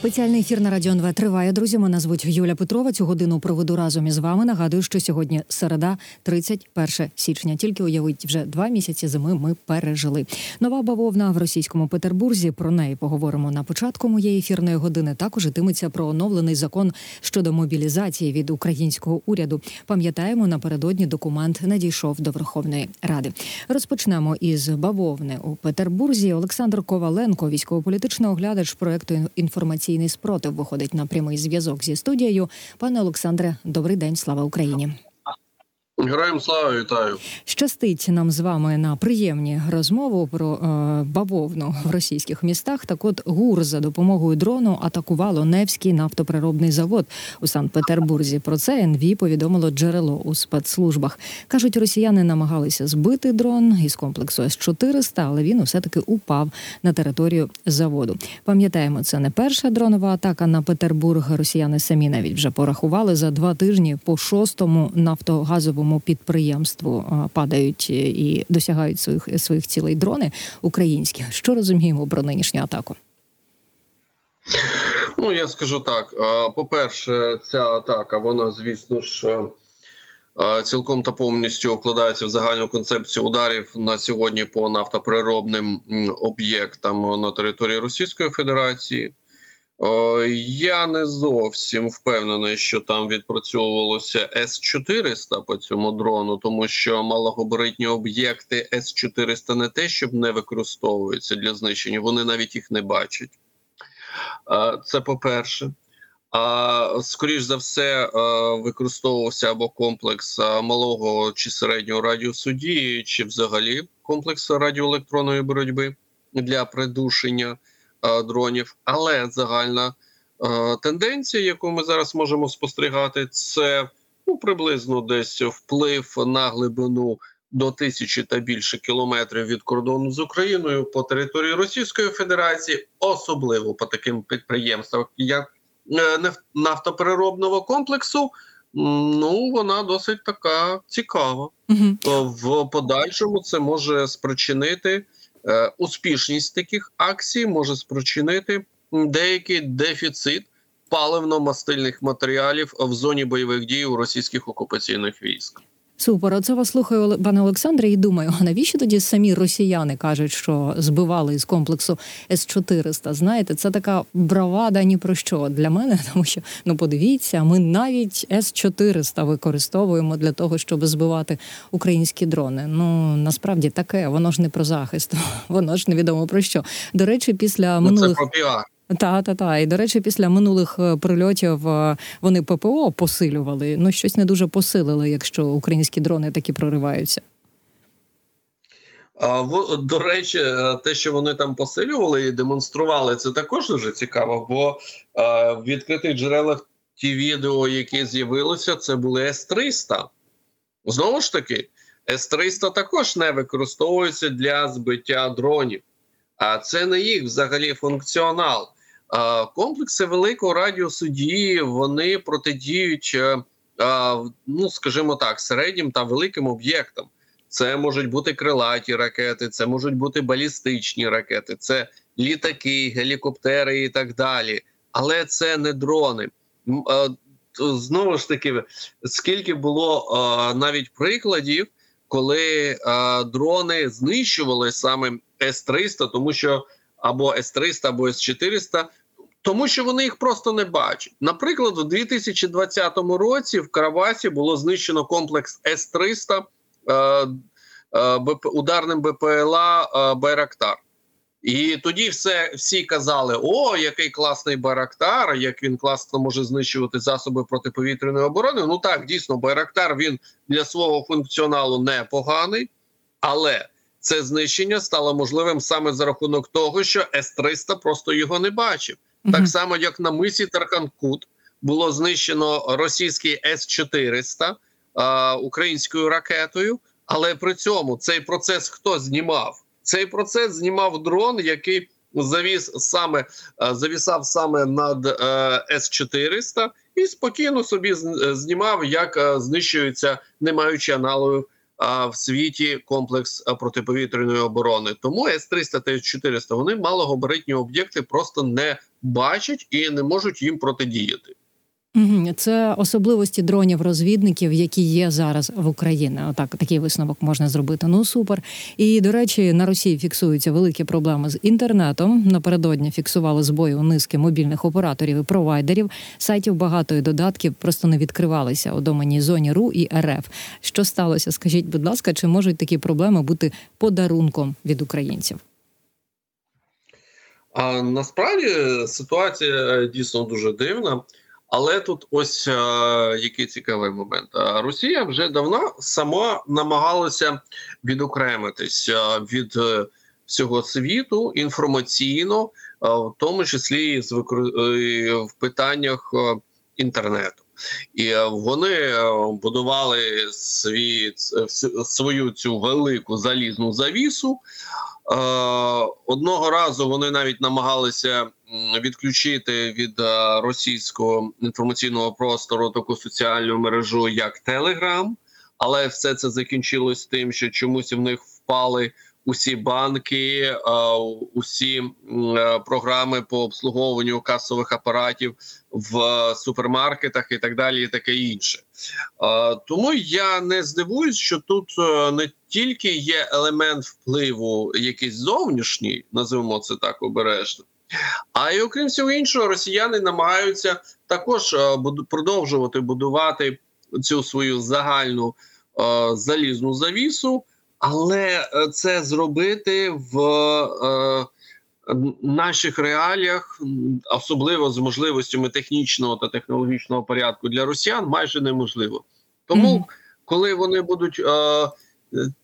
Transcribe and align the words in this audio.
Спеціальний 0.00 0.40
ефір 0.40 0.60
на 0.60 0.70
радіо 0.70 0.92
НВ 0.92 1.14
триває. 1.14 1.52
Друзі, 1.52 1.78
мене 1.78 2.00
звуть 2.00 2.24
Юля 2.24 2.54
Петрова. 2.54 2.92
Цю 2.92 3.04
годину 3.06 3.40
проведу 3.40 3.76
разом 3.76 4.06
із 4.06 4.18
вами. 4.18 4.44
Нагадую, 4.44 4.82
що 4.82 5.00
сьогодні 5.00 5.42
середа, 5.48 5.98
31 6.22 7.10
січня. 7.14 7.56
Тільки 7.56 7.82
уявіть, 7.82 8.24
вже 8.26 8.44
два 8.44 8.68
місяці 8.68 9.08
зими 9.08 9.34
ми 9.34 9.56
пережили. 9.66 10.26
Нова 10.60 10.82
бавовна 10.82 11.30
в 11.30 11.38
російському 11.38 11.88
Петербурзі. 11.88 12.50
Про 12.50 12.70
неї 12.70 12.96
поговоримо 12.96 13.50
на 13.50 13.62
початку 13.62 14.08
моєї 14.08 14.38
ефірної 14.38 14.76
години. 14.76 15.14
Також 15.14 15.46
йтиметься 15.46 15.90
про 15.90 16.06
оновлений 16.06 16.54
закон 16.54 16.92
щодо 17.20 17.52
мобілізації 17.52 18.32
від 18.32 18.50
українського 18.50 19.20
уряду. 19.26 19.60
Пам'ятаємо, 19.86 20.46
напередодні 20.46 21.06
документ 21.06 21.60
надійшов 21.62 22.20
до 22.20 22.30
Верховної 22.30 22.88
Ради. 23.02 23.32
Розпочнемо 23.68 24.36
із 24.40 24.68
бавовни 24.68 25.38
у 25.44 25.56
Петербурзі. 25.56 26.32
Олександр 26.32 26.82
Коваленко, 26.82 27.50
військово-політичний 27.50 28.30
оглядач 28.30 28.72
проекту 28.72 29.14
інформаційний 29.88 30.08
спротив, 30.08 30.54
виходить 30.54 30.94
на 30.94 31.06
прямий 31.06 31.38
зв'язок 31.38 31.84
зі 31.84 31.96
студією. 31.96 32.48
Пане 32.78 33.00
Олександре, 33.00 33.56
добрий 33.64 33.96
день, 33.96 34.16
слава 34.16 34.42
Україні. 34.42 34.92
Героям 36.00 36.40
слава 36.40 36.80
вітаю. 36.80 37.16
Щастить 37.44 38.06
нам 38.08 38.30
з 38.30 38.40
вами 38.40 38.78
на 38.78 38.96
приємні 38.96 39.62
розмову 39.70 40.26
про 40.26 40.54
е, 40.54 41.02
бавовну 41.02 41.74
в 41.84 41.90
російських 41.90 42.42
містах. 42.42 42.86
Так, 42.86 43.04
от 43.04 43.22
ГУР 43.26 43.64
за 43.64 43.80
допомогою 43.80 44.36
дрону 44.36 44.78
атакувало 44.82 45.44
Невський 45.44 45.92
нафтоприробний 45.92 46.70
завод 46.70 47.06
у 47.40 47.46
Санкт-Петербурзі. 47.46 48.38
Про 48.38 48.56
це 48.56 48.82
НВ 48.82 49.16
повідомило 49.16 49.70
джерело 49.70 50.16
у 50.24 50.34
спецслужбах. 50.34 51.18
кажуть, 51.48 51.76
росіяни 51.76 52.24
намагалися 52.24 52.86
збити 52.86 53.32
дрон 53.32 53.78
із 53.82 53.96
комплексу 53.96 54.42
С 54.42 54.56
400 54.56 55.22
але 55.22 55.42
він 55.42 55.60
усе 55.60 55.80
таки 55.80 56.00
упав 56.00 56.50
на 56.82 56.92
територію 56.92 57.50
заводу. 57.66 58.16
Пам'ятаємо, 58.44 59.02
це 59.02 59.18
не 59.18 59.30
перша 59.30 59.70
дронова 59.70 60.14
атака 60.14 60.46
на 60.46 60.62
Петербург. 60.62 61.36
Росіяни 61.36 61.78
самі 61.78 62.08
навіть 62.08 62.34
вже 62.34 62.50
порахували 62.50 63.16
за 63.16 63.30
два 63.30 63.54
тижні 63.54 63.96
по 64.04 64.16
шостому 64.16 64.90
нафтогазовому 64.94 65.87
підприємству 66.00 67.04
падають 67.32 67.90
і 67.90 68.46
досягають 68.48 69.00
своїх 69.00 69.28
своїх 69.36 69.66
цілей 69.66 69.94
дрони 69.94 70.32
українські. 70.62 71.24
Що 71.30 71.54
розуміємо 71.54 72.06
про 72.06 72.22
нинішню 72.22 72.62
атаку? 72.62 72.96
Ну 75.18 75.32
я 75.32 75.48
скажу 75.48 75.80
так: 75.80 76.14
по-перше, 76.54 77.38
ця 77.44 77.64
атака, 77.64 78.18
вона, 78.18 78.50
звісно 78.50 79.00
ж, 79.00 79.38
цілком 80.64 81.02
та 81.02 81.12
повністю 81.12 81.74
вкладається 81.74 82.26
в 82.26 82.28
загальну 82.28 82.68
концепцію 82.68 83.26
ударів 83.26 83.72
на 83.76 83.98
сьогодні 83.98 84.44
по 84.44 84.68
нафтоприробним 84.68 85.80
об'єктам 86.20 87.20
на 87.20 87.30
території 87.30 87.78
Російської 87.78 88.30
Федерації. 88.30 89.14
Я 89.80 90.86
не 90.86 91.06
зовсім 91.06 91.88
впевнений, 91.88 92.56
що 92.56 92.80
там 92.80 93.08
відпрацьовувалося 93.08 94.30
С 94.36 94.60
400 94.60 95.40
по 95.40 95.56
цьому 95.56 95.92
дрону, 95.92 96.36
тому 96.36 96.68
що 96.68 97.02
малогабаритні 97.02 97.86
об'єкти 97.86 98.68
С 98.72 98.92
400 98.92 99.54
не 99.54 99.68
те, 99.68 99.88
щоб 99.88 100.14
не 100.14 100.30
використовуються 100.30 101.34
для 101.34 101.54
знищення, 101.54 102.00
вони 102.00 102.24
навіть 102.24 102.54
їх 102.54 102.70
не 102.70 102.82
бачать. 102.82 103.38
Це 104.84 105.00
по-перше. 105.00 105.70
А 106.30 107.00
скоріш 107.02 107.42
за 107.42 107.56
все 107.56 108.10
використовувався 108.62 109.50
або 109.50 109.68
комплекс 109.68 110.38
малого 110.38 111.32
чи 111.32 111.50
середнього 111.50 112.00
радіусу 112.00 112.52
дії, 112.52 113.02
чи 113.02 113.24
взагалі 113.24 113.88
комплекс 114.02 114.50
радіоелектронної 114.50 115.42
боротьби 115.42 115.96
для 116.32 116.64
придушення 116.64 117.56
дронів, 118.28 118.76
але 118.84 119.26
загальна 119.30 119.94
тенденція, 120.82 121.42
яку 121.42 121.70
ми 121.70 121.84
зараз 121.84 122.14
можемо 122.14 122.48
спостерігати, 122.48 123.26
це 123.26 123.88
ну 124.26 124.36
приблизно 124.36 125.00
десь 125.00 125.42
вплив 125.42 126.14
на 126.26 126.48
глибину 126.48 127.18
до 127.50 127.72
тисячі 127.72 128.22
та 128.22 128.38
більше 128.38 128.78
кілометрів 128.78 129.46
від 129.46 129.62
кордону 129.62 130.10
з 130.10 130.18
Україною 130.18 130.84
по 130.84 131.02
території 131.02 131.54
Російської 131.54 132.08
Федерації, 132.08 132.88
особливо 132.98 133.74
по 133.74 133.86
таким 133.86 134.22
підприємствам, 134.22 135.06
як 135.16 135.54
е, 135.92 136.32
нафтопереробного 136.54 137.62
комплексу. 137.62 138.30
Ну, 138.74 139.50
вона 139.50 139.82
досить 139.82 140.24
така 140.24 140.80
цікава. 140.86 141.48
Угу. 141.68 141.96
В 142.22 142.70
подальшому 142.70 143.42
це 143.42 143.58
може 143.58 144.08
спричинити 144.08 144.90
Е, 144.90 145.04
успішність 145.78 146.54
таких 146.54 146.92
акцій 146.96 147.46
може 147.46 147.76
спричинити 147.76 148.64
деякий 148.92 149.60
дефіцит 149.60 150.46
паливно-мастильних 150.90 151.98
матеріалів 152.00 152.72
в 152.78 152.92
зоні 152.92 153.24
бойових 153.24 153.66
дій 153.66 153.84
у 153.84 153.96
російських 153.96 154.48
окупаційних 154.48 155.22
військ. 155.22 155.60
Супер, 156.00 156.34
оце 156.34 156.54
вас 156.54 156.68
слухаю, 156.68 157.18
пане 157.24 157.40
Олександре, 157.40 157.88
і 157.88 157.96
думаю, 157.96 158.34
навіщо 158.40 158.78
тоді 158.78 159.00
самі 159.00 159.34
росіяни 159.34 159.96
кажуть, 159.96 160.32
що 160.32 160.74
збивали 160.76 161.34
із 161.34 161.44
комплексу 161.44 161.98
С 162.30 162.46
400 162.46 163.14
Знаєте, 163.14 163.54
це 163.54 163.70
така 163.70 164.02
бравада 164.14 164.82
ні 164.82 164.96
про 164.96 165.14
що 165.14 165.48
для 165.48 165.70
мене, 165.70 165.98
тому 166.12 166.24
що 166.24 166.40
ну 166.64 166.76
подивіться, 166.76 167.44
ми 167.44 167.58
навіть 167.58 168.26
С 168.30 168.52
400 168.52 169.24
використовуємо 169.24 170.16
для 170.16 170.32
того, 170.32 170.58
щоб 170.58 170.86
збивати 170.86 171.38
українські 171.70 172.26
дрони. 172.26 172.66
Ну 172.66 173.16
насправді 173.16 173.70
таке, 173.70 174.08
воно 174.08 174.30
ж 174.30 174.42
не 174.42 174.48
про 174.48 174.64
захист, 174.64 175.12
воно 175.48 175.76
ж 175.76 175.84
невідомо 175.88 176.26
про 176.26 176.40
що. 176.40 176.64
До 176.94 177.06
речі, 177.06 177.34
після 177.34 177.80
ну, 177.80 177.86
минулих 177.86 178.10
це 178.10 178.14
про 178.14 178.28
піар. 178.28 178.64
Та 178.96 179.22
та 179.22 179.34
та 179.34 179.58
і 179.58 179.66
до 179.66 179.76
речі, 179.76 180.00
після 180.00 180.28
минулих 180.28 180.76
е, 180.78 180.96
прильотів 180.96 181.68
е, 181.68 181.96
вони 182.20 182.42
ППО 182.42 182.92
посилювали. 182.92 183.76
Ну 183.76 183.92
щось 183.92 184.16
не 184.16 184.24
дуже 184.24 184.46
посилили, 184.46 185.10
якщо 185.10 185.46
українські 185.46 186.00
дрони 186.00 186.30
такі 186.30 186.52
прориваються. 186.52 187.20
А 189.20 189.42
до 189.78 189.98
речі, 189.98 190.38
е, 190.38 190.78
те, 190.84 190.94
що 190.94 191.12
вони 191.12 191.34
там 191.34 191.54
посилювали 191.54 192.26
і 192.26 192.32
демонстрували, 192.32 193.16
це 193.16 193.30
також 193.30 193.68
дуже 193.68 193.92
цікаво. 193.92 194.46
Бо 194.50 194.80
а, 195.14 195.52
в 195.52 195.64
відкритих 195.64 196.16
джерелах 196.16 196.66
ті 196.94 197.14
відео, 197.14 197.68
які 197.68 198.06
з'явилися, 198.06 198.76
це 198.76 198.96
були 198.96 199.26
С-300. 199.26 200.04
Знову 200.84 201.20
ж 201.20 201.32
таки, 201.32 201.68
С-300 202.10 202.74
також 202.74 203.16
не 203.16 203.30
використовуються 203.30 204.28
для 204.28 204.68
збиття 204.68 205.28
дронів, 205.28 205.82
а 206.36 206.58
це 206.58 206.86
не 206.86 207.00
їх 207.00 207.24
взагалі 207.24 207.74
функціонал. 207.74 208.68
Комплекси 209.54 210.04
великого 210.04 210.54
радіусу 210.54 211.08
дії 211.08 211.60
вони 211.62 212.18
протидіють, 212.18 213.12
е, 213.14 213.36
ну 214.46 214.70
скажімо 214.70 215.16
так, 215.16 215.40
середнім 215.40 215.90
та 215.90 216.02
великим 216.02 216.46
об'єктам. 216.46 217.06
Це 217.48 217.76
можуть 217.76 218.08
бути 218.08 218.34
крилаті 218.34 218.96
ракети, 218.96 219.48
це 219.48 219.66
можуть 219.66 219.94
бути 219.94 220.20
балістичні 220.20 221.08
ракети, 221.08 221.56
це 221.58 221.88
літаки, 222.18 222.92
гелікоптери 222.96 223.82
і 223.84 223.88
так 223.88 224.14
далі. 224.14 224.60
Але 224.92 225.24
це 225.24 225.56
не 225.56 225.72
дрони. 225.72 226.28
Знову 227.58 228.18
ж 228.18 228.28
таки, 228.28 228.62
скільки 229.04 229.54
було 229.54 230.06
навіть 230.56 230.92
прикладів, 230.92 231.66
коли 232.08 232.76
дрони 233.32 233.88
знищували 233.88 234.72
саме 234.72 235.18
С-300, 235.42 236.12
тому 236.12 236.32
що 236.32 236.66
або 236.96 237.34
С-300, 237.34 237.88
або 237.88 238.08
С-400, 238.08 238.84
тому 239.48 239.68
що 239.68 239.84
вони 239.84 240.02
їх 240.02 240.16
просто 240.16 240.52
не 240.52 240.64
бачать. 240.64 241.14
Наприклад, 241.20 241.78
у 241.78 241.84
2020 241.84 242.92
році 242.96 243.60
в 243.60 243.70
Карабасі 243.70 244.30
було 244.30 244.56
знищено 244.56 245.04
комплекс 245.04 245.60
С-300 245.66 246.42
е, 246.88 246.94
е, 247.92 248.16
ударним 248.44 249.00
БПЛА 249.00 249.82
е, 249.82 250.14
Байрактар. 250.14 250.76
І 251.42 251.76
тоді 251.76 252.08
все 252.08 252.52
всі 252.54 252.84
казали: 252.84 253.40
о, 253.42 253.76
який 253.76 254.10
класний 254.10 254.56
Байрактар, 254.56 255.34
як 255.34 255.62
він 255.62 255.76
класно 255.76 256.18
може 256.18 256.44
знищувати 256.44 257.00
засоби 257.00 257.44
протиповітряної 257.44 258.26
оборони. 258.26 258.66
Ну 258.66 258.78
так, 258.78 259.06
дійсно, 259.06 259.36
Байрактар 259.36 259.96
він 259.96 260.18
для 260.48 260.64
свого 260.64 261.04
функціоналу 261.08 261.82
непоганий, 261.82 262.70
але 263.20 263.68
це 264.00 264.22
знищення 264.22 264.80
стало 264.80 265.14
можливим 265.14 265.60
саме 265.60 265.92
за 265.92 266.04
рахунок 266.04 266.48
того, 266.48 266.84
що 266.84 267.06
С-300 267.14 267.80
просто 267.80 268.12
його 268.12 268.38
не 268.38 268.50
бачив. 268.50 268.96
Так 269.32 269.48
само, 269.48 269.76
як 269.76 270.00
на 270.00 270.10
мисі 270.10 270.46
Тарханкут 270.46 271.28
було 271.62 271.92
знищено 271.92 272.76
російський 272.78 273.40
С-400 273.44 274.54
українською 275.40 276.08
ракетою, 276.08 276.80
але 277.06 277.34
при 277.34 277.54
цьому 277.54 277.96
цей 277.96 278.20
процес 278.20 278.68
хто 278.68 278.98
знімав? 278.98 279.62
Цей 279.82 280.06
процес 280.06 280.52
знімав 280.52 281.02
дрон, 281.02 281.38
який 281.38 281.88
завіс 282.14 282.70
саме 282.74 283.24
завісав 283.72 284.24
саме 284.24 284.66
над 284.66 285.06
е, 285.06 285.14
С-400 285.70 286.70
і 286.94 287.06
спокійно 287.06 287.64
собі 287.64 287.94
знімав, 288.32 288.84
як 288.84 289.40
знищуються, 289.40 290.18
не 290.40 290.52
маючи 290.52 290.92
аналогів 290.92 291.48
в 291.78 292.10
світі 292.12 292.78
комплекс 292.84 293.42
протиповітряної 293.60 294.40
оборони. 294.40 294.94
Тому 295.02 295.28
С-300 295.28 295.80
та 295.80 295.92
С-400 295.92 296.56
вони 296.56 296.76
малогабаритні 296.76 297.54
об'єкти 297.54 298.02
просто 298.02 298.42
не 298.42 298.76
бачать 299.02 299.66
і 299.70 299.90
не 299.90 300.02
можуть 300.02 300.42
їм 300.42 300.58
протидіяти. 300.58 301.34
Це 302.36 302.74
особливості 302.74 303.42
дронів-розвідників, 303.42 304.52
які 304.52 304.82
є 304.82 305.10
зараз 305.10 305.52
в 305.56 305.66
Україні. 305.66 306.20
Отак 306.30 306.56
такий 306.56 306.78
висновок 306.78 307.16
можна 307.20 307.48
зробити. 307.48 307.86
Ну 307.86 308.04
супер. 308.04 308.42
І 308.76 309.00
до 309.00 309.12
речі, 309.12 309.52
на 309.52 309.66
Росії 309.66 309.98
фіксуються 309.98 310.52
великі 310.52 310.84
проблеми 310.84 311.30
з 311.30 311.38
інтернетом. 311.42 312.24
Напередодні 312.26 312.90
фіксували 312.90 313.42
збої 313.42 313.74
у 313.74 313.82
низки 313.82 314.18
мобільних 314.18 314.64
операторів 314.64 315.20
і 315.20 315.22
провайдерів. 315.22 315.90
Сайтів 316.18 316.54
багато 316.54 316.94
і 316.94 317.00
додатків 317.00 317.54
просто 317.54 317.88
не 317.88 317.98
відкривалися 317.98 318.72
у 318.72 318.80
доменній 318.80 319.20
зоні 319.20 319.52
РУ 319.52 319.72
і 319.72 319.88
РФ. 320.00 320.28
Що 320.60 320.84
сталося? 320.84 321.32
Скажіть, 321.32 321.66
будь 321.66 321.84
ласка, 321.84 322.12
чи 322.12 322.26
можуть 322.26 322.56
такі 322.56 322.78
проблеми 322.78 323.22
бути 323.22 323.52
подарунком 323.78 324.54
від 324.64 324.82
українців? 324.82 325.38
А 327.54 327.82
насправді 327.82 328.48
ситуація 328.86 329.86
дійсно 329.86 330.22
дуже 330.22 330.52
дивна. 330.52 331.02
Але 331.48 331.80
тут 331.80 332.06
ось 332.10 332.48
е, 332.48 332.52
який 333.18 333.46
цікавий 333.46 333.90
момент. 333.90 334.28
Росія 334.34 335.04
вже 335.04 335.28
давно 335.28 335.74
сама 335.78 336.44
намагалася 336.48 337.40
відокремитися 337.84 339.16
е, 339.16 339.20
від 339.20 339.56
е, 339.56 339.86
всього 340.26 340.62
світу 340.62 341.32
інформаційно, 341.34 342.50
в 342.80 343.12
тому 343.18 343.44
числі 343.44 344.02
з 344.02 344.12
в 344.12 345.32
питаннях 345.38 346.14
інтернету. 346.76 347.42
І 347.94 348.14
вони 348.30 348.94
будували 349.32 350.28
свій 350.32 351.12
свою 351.84 352.30
цю 352.30 352.58
велику 352.58 353.16
залізну 353.16 353.72
завісу. 353.72 354.38
Одного 356.06 356.50
разу 356.50 356.88
вони 356.88 357.10
навіть 357.10 357.40
намагалися 357.40 358.30
відключити 358.80 359.72
від 359.72 360.00
е, 360.00 360.40
російського 360.40 361.32
інформаційного 361.40 362.12
простору 362.12 362.70
таку 362.70 362.96
соціальну 362.96 363.58
мережу, 363.58 364.08
як 364.08 364.38
Телеграм, 364.38 365.16
але 365.58 365.86
все 365.86 366.14
це 366.14 366.30
закінчилось 366.30 367.06
тим, 367.06 367.32
що 367.32 367.50
чомусь 367.50 367.92
в 367.92 368.00
них 368.00 368.20
впали 368.22 368.92
усі 369.24 369.56
банки, 369.56 370.40
е, 370.40 370.60
усі 371.34 371.78
е, 371.78 372.58
програми 372.58 373.22
по 373.22 373.44
обслуговуванню 373.44 374.20
касових 374.20 374.72
апаратів 374.72 375.34
в 375.70 376.34
супермаркетах 376.34 377.32
і 377.32 377.38
так 377.38 377.56
далі, 377.56 377.82
і 377.82 377.88
таке 377.88 378.14
інше. 378.14 378.62
Тому 379.66 379.92
я 379.94 380.40
не 380.40 380.62
здивуюсь, 380.62 381.16
що 381.16 381.40
тут 381.40 381.74
не 382.12 382.30
тільки 382.48 382.92
є 382.92 383.28
елемент 383.32 383.84
впливу, 383.84 384.72
якийсь 384.74 385.14
зовнішній, 385.14 386.04
називаємо 386.12 386.58
це 386.58 386.76
так 386.76 387.02
обережно. 387.02 387.64
А 388.32 388.50
і 388.50 388.60
окрім 388.60 388.86
всього 388.86 389.10
іншого, 389.10 389.48
росіяни 389.48 390.00
намагаються 390.00 390.80
також 391.06 391.54
е, 391.54 391.78
продовжувати 392.08 392.80
будувати 392.80 393.58
цю 394.02 394.22
свою 394.22 394.60
загальну 394.60 395.34
е, 395.80 396.16
залізну 396.16 396.74
завісу, 396.74 397.44
але 397.78 398.50
е, 398.54 398.68
це 398.68 399.04
зробити 399.04 399.90
в 399.90 400.20
е, 400.20 401.26
наших 402.22 402.78
реаліях, 402.78 403.60
особливо 404.14 404.70
з 404.70 404.78
можливостями 404.78 405.48
технічного 405.48 406.16
та 406.16 406.28
технологічного 406.28 407.02
порядку 407.02 407.48
для 407.48 407.64
росіян, 407.64 408.06
майже 408.06 408.40
неможливо. 408.40 409.04
Тому, 409.46 409.68
mm 409.68 409.78
-hmm. 409.78 409.84
коли 410.24 410.54
вони 410.54 410.82
будуть 410.82 411.20
е, 411.20 411.68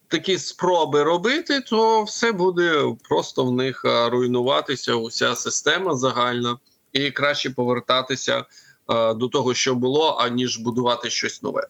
такі 0.09 0.39
спроби 0.39 1.03
робити, 1.03 1.61
то 1.61 2.03
все 2.03 2.33
буде 2.33 2.97
просто 3.09 3.45
в 3.45 3.53
них 3.53 3.85
руйнуватися. 3.85 4.95
Уся 4.95 5.35
система 5.35 5.97
загальна, 5.97 6.59
і 6.93 7.11
краще 7.11 7.51
повертатися 7.51 8.45
до 9.17 9.29
того, 9.29 9.55
що 9.55 9.75
було, 9.75 10.17
аніж 10.21 10.59
будувати 10.59 11.11
щось 11.11 11.43
нове. 11.43 11.67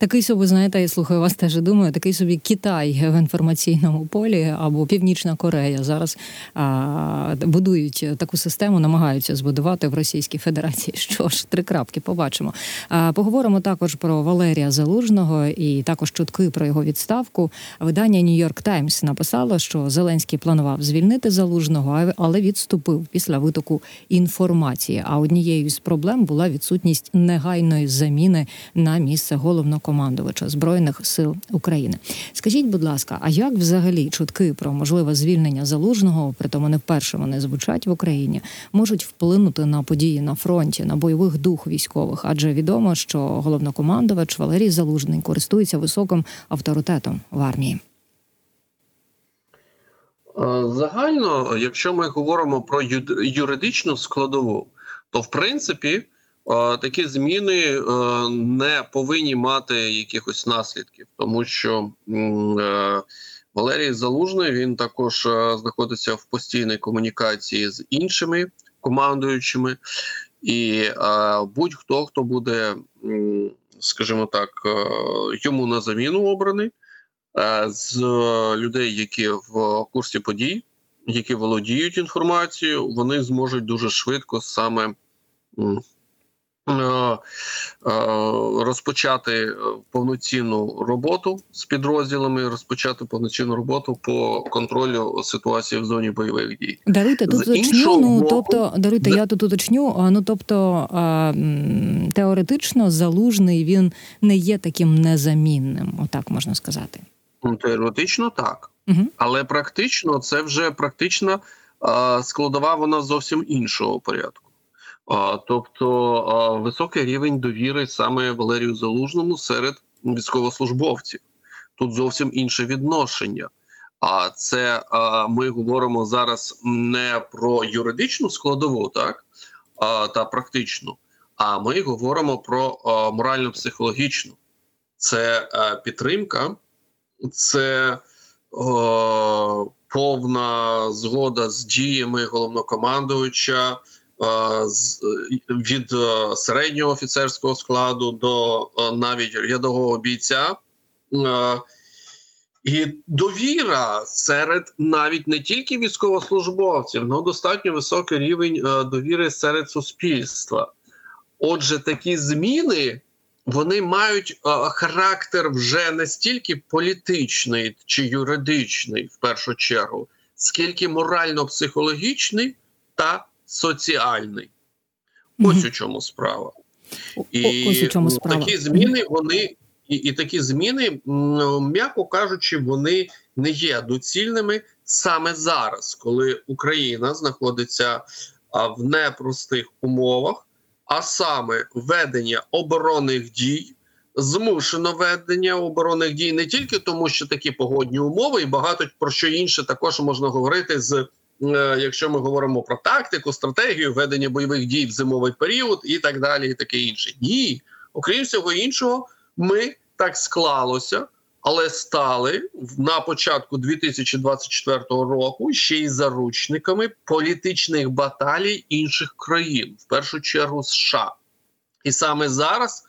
Такий 0.00 0.22
собі, 0.22 0.46
знаєте, 0.46 0.80
я 0.80 0.88
слухаю 0.88 1.20
вас 1.20 1.34
теж 1.34 1.56
думаю, 1.56 1.92
такий 1.92 2.12
собі 2.12 2.36
Китай 2.36 3.10
в 3.12 3.18
інформаційному 3.18 4.06
полі 4.06 4.54
або 4.58 4.86
Північна 4.86 5.36
Корея 5.36 5.82
зараз 5.82 6.18
а, 6.54 7.34
будують 7.40 8.06
таку 8.16 8.36
систему, 8.36 8.80
намагаються 8.80 9.36
збудувати 9.36 9.88
в 9.88 9.94
Російській 9.94 10.38
Федерації. 10.38 10.96
Що 10.96 11.28
ж, 11.28 11.46
три 11.48 11.62
крапки 11.62 12.00
побачимо. 12.00 12.54
А, 12.88 13.12
Поговоримо 13.12 13.60
також 13.60 13.94
про 13.94 14.22
Валерія 14.22 14.70
Залужного 14.70 15.46
і 15.46 15.82
також 15.82 16.12
чутки 16.12 16.50
про 16.50 16.66
його 16.66 16.84
відставку. 16.84 17.50
Видання 17.80 18.20
Нью-Йорк 18.20 18.62
Таймс 18.62 19.02
написало, 19.02 19.58
що 19.58 19.90
Зеленський 19.90 20.38
планував 20.38 20.82
звільнити 20.82 21.30
залужного, 21.30 22.12
але 22.16 22.40
відступив 22.40 23.06
після 23.10 23.38
витоку 23.38 23.82
інформації. 24.08 25.02
А 25.06 25.18
однією 25.18 25.70
з 25.70 25.78
проблем 25.78 26.24
була 26.24 26.50
відсутність 26.50 27.10
негайної 27.12 27.86
заміни 27.86 28.46
на 28.74 28.98
місце 28.98 29.36
головного 29.36 29.80
головнокомандувача 29.88 30.48
збройних 30.48 31.00
сил 31.06 31.36
України. 31.50 31.98
Скажіть, 32.32 32.66
будь 32.66 32.82
ласка, 32.82 33.18
а 33.20 33.28
як 33.28 33.52
взагалі 33.52 34.10
чутки 34.10 34.54
про 34.54 34.72
можливе 34.72 35.14
звільнення 35.14 35.64
залужного, 35.64 36.34
при 36.38 36.48
тому 36.48 36.68
не 36.68 36.76
вперше 36.76 37.16
вони 37.16 37.40
звучать 37.40 37.86
в 37.86 37.90
Україні, 37.90 38.40
можуть 38.72 39.04
вплинути 39.04 39.64
на 39.64 39.82
події 39.82 40.20
на 40.20 40.34
фронті, 40.34 40.84
на 40.84 40.96
бойових 40.96 41.38
дух 41.38 41.66
військових? 41.66 42.20
Адже 42.24 42.52
відомо, 42.52 42.94
що 42.94 43.18
головнокомандувач 43.18 44.38
Валерій 44.38 44.70
Залужний 44.70 45.22
користується 45.22 45.78
високим 45.78 46.24
авторитетом 46.48 47.20
в 47.30 47.40
армії. 47.40 47.80
Загально, 50.64 51.56
якщо 51.56 51.94
ми 51.94 52.08
говоримо 52.08 52.62
про 52.62 52.82
юридичну 53.22 53.96
складову, 53.96 54.66
то 55.10 55.20
в 55.20 55.26
принципі 55.26 56.02
такі 56.56 57.06
зміни 57.06 57.62
е, 57.62 57.82
не 58.28 58.84
повинні 58.92 59.34
мати 59.34 59.74
якихось 59.74 60.46
наслідків, 60.46 61.06
тому 61.18 61.44
що 61.44 61.92
е, 62.08 63.02
Валерій 63.54 63.92
Залужний 63.92 64.52
він 64.52 64.76
також 64.76 65.26
е, 65.26 65.58
знаходиться 65.58 66.14
в 66.14 66.24
постійній 66.24 66.76
комунікації 66.76 67.70
з 67.70 67.84
іншими 67.90 68.46
командуючими, 68.80 69.76
і 70.42 70.84
будь-хто 71.54 72.06
хто 72.06 72.22
буде, 72.22 72.76
скажімо 73.80 74.26
так, 74.26 74.48
йому 75.44 75.66
на 75.66 75.80
заміну 75.80 76.24
обраний 76.24 76.70
з 77.66 77.96
людей, 78.56 78.96
які 78.96 79.28
в 79.28 79.84
курсі 79.92 80.18
подій, 80.18 80.64
які 81.06 81.34
володіють 81.34 81.98
інформацією, 81.98 82.88
вони 82.88 83.22
зможуть 83.22 83.64
дуже 83.64 83.90
швидко 83.90 84.40
саме. 84.40 84.94
Е, 86.68 86.72
е, 86.72 87.90
розпочати 88.64 89.32
е, 89.32 89.54
повноцінну 89.90 90.84
роботу 90.88 91.40
з 91.52 91.64
підрозділами, 91.64 92.48
розпочати 92.48 93.04
повноцінну 93.04 93.56
роботу 93.56 93.98
по 94.02 94.42
контролю 94.42 95.20
ситуації 95.22 95.80
в 95.80 95.84
зоні 95.84 96.10
бойових 96.10 96.58
дій. 96.58 96.78
Даруйте 96.86 97.26
тут 97.26 97.48
уточню. 97.48 97.98
Ну 98.00 98.20
боку, 98.20 98.28
тобто, 98.30 98.72
даруйте, 98.76 99.10
я 99.10 99.26
тут 99.26 99.42
уточню. 99.42 100.08
Ну 100.10 100.22
тобто 100.22 100.88
теоретично 102.14 102.90
залужний 102.90 103.64
він 103.64 103.92
не 104.22 104.36
є 104.36 104.58
таким 104.58 104.94
незамінним, 104.94 105.92
отак 106.04 106.30
можна 106.30 106.54
сказати. 106.54 107.00
Ну, 107.42 107.56
теоретично 107.56 108.30
так, 108.30 108.70
угу. 108.88 109.06
але 109.16 109.44
практично 109.44 110.18
це 110.18 110.42
вже 110.42 110.70
практична 110.70 111.38
складова. 112.22 112.74
Вона 112.74 113.02
зовсім 113.02 113.44
іншого 113.48 114.00
порядку. 114.00 114.47
Тобто 115.46 116.60
високий 116.64 117.04
рівень 117.04 117.38
довіри 117.38 117.86
саме 117.86 118.32
Валерію 118.32 118.74
Залужному 118.74 119.38
серед 119.38 119.74
військовослужбовців. 120.04 121.20
Тут 121.74 121.94
зовсім 121.94 122.30
інше 122.32 122.64
відношення. 122.66 123.48
А 124.00 124.30
це 124.30 124.82
ми 125.28 125.50
говоримо 125.50 126.06
зараз 126.06 126.60
не 126.64 127.22
про 127.32 127.64
юридичну 127.64 128.30
складову, 128.30 128.88
так 128.88 129.24
та 130.14 130.24
практичну, 130.24 130.96
а 131.36 131.58
ми 131.58 131.82
говоримо 131.82 132.38
про 132.38 132.78
морально-психологічну. 133.12 134.32
Це 134.96 135.48
підтримка, 135.84 136.56
це 137.32 137.98
повна 139.88 140.92
згода 140.92 141.50
з 141.50 141.64
діями 141.64 142.24
головнокомандуюча 142.24 143.80
від 145.50 145.92
е, 145.92 146.36
середнього 146.36 146.92
офіцерського 146.92 147.54
складу 147.54 148.12
до 148.12 148.62
е, 148.62 148.92
навіть 148.92 149.34
рядового 149.34 149.98
бійця. 149.98 150.56
Е, 151.12 151.60
і 152.64 152.86
довіра 153.06 154.06
серед 154.06 154.74
навіть 154.78 155.28
не 155.28 155.40
тільки 155.40 155.78
військовослужбовців, 155.78 157.12
але 157.12 157.22
достатньо 157.22 157.72
високий 157.72 158.18
рівень 158.18 158.62
довіри 158.90 159.30
серед 159.30 159.70
суспільства. 159.70 160.72
Отже, 161.38 161.78
такі 161.78 162.16
зміни 162.16 163.00
вони 163.48 163.82
мають 163.82 164.30
е, 164.30 164.36
характер 164.70 165.50
вже 165.50 165.90
не 165.90 166.06
стільки 166.06 166.56
політичний 166.56 167.76
чи 167.86 168.06
юридичний, 168.06 169.06
в 169.06 169.16
першу 169.16 169.54
чергу, 169.54 170.08
скільки 170.34 170.88
морально-психологічний 170.88 172.56
та 172.94 173.26
соціальний. 173.48 174.50
Ось 175.38 175.64
у 175.64 175.70
чому 175.70 176.00
справа. 176.00 176.52
І 177.30 177.70
Ось 177.70 177.82
у 177.82 177.86
чому 177.86 178.10
справа. 178.10 178.40
такі 178.40 178.56
зміни 178.56 179.04
вони 179.10 179.56
і, 179.88 179.96
і 179.96 180.12
такі 180.12 180.40
зміни, 180.40 181.00
м'яко 181.60 182.04
кажучи, 182.04 182.58
вони 182.58 183.08
не 183.36 183.50
є 183.50 183.80
доцільними 183.80 184.62
саме 184.84 185.34
зараз, 185.34 185.94
коли 185.94 186.42
Україна 186.46 187.14
знаходиться 187.14 188.00
в 188.78 188.84
непростих 188.84 189.66
умовах, 189.82 190.46
а 190.84 191.02
саме 191.02 191.66
ведення 191.74 192.42
оборонних 192.50 193.32
дій. 193.32 193.74
Змушено 194.14 194.92
ведення 194.92 195.56
оборонних 195.56 196.14
дій 196.14 196.32
не 196.32 196.46
тільки 196.46 196.78
тому, 196.78 197.08
що 197.08 197.26
такі 197.26 197.50
погодні 197.50 197.98
умови, 197.98 198.42
і 198.42 198.46
багато 198.46 198.86
про 198.98 199.10
що 199.10 199.28
інше 199.28 199.66
також 199.66 200.00
можна 200.00 200.28
говорити 200.28 200.80
з 200.80 201.06
якщо 201.78 202.10
ми 202.10 202.18
говоримо 202.18 202.62
про 202.62 202.76
тактику, 202.84 203.32
стратегію 203.32 203.94
ведення 203.94 204.30
бойових 204.30 204.66
дій 204.66 204.86
в 204.86 204.90
зимовий 204.90 205.32
період 205.32 205.80
і 205.84 205.98
так 205.98 206.20
далі, 206.20 206.50
і 206.50 206.54
таке 206.54 206.78
інше. 206.78 207.14
Ні, 207.20 207.62
окрім 207.92 208.24
всього 208.24 208.52
іншого, 208.52 209.08
ми 209.36 209.76
так 209.96 210.16
склалося, 210.16 211.06
але 211.40 211.70
стали 211.70 212.50
на 212.78 213.00
початку 213.00 213.58
2024 213.58 214.84
року 214.88 215.52
ще 215.52 215.76
й 215.76 215.88
заручниками 215.88 216.90
політичних 217.04 217.90
баталій 217.90 218.64
інших 218.68 219.14
країн, 219.16 219.76
в 219.78 219.84
першу 219.84 220.20
чергу 220.20 220.62
США. 220.62 221.14
І 221.84 221.92
саме 221.92 222.28
зараз 222.28 222.84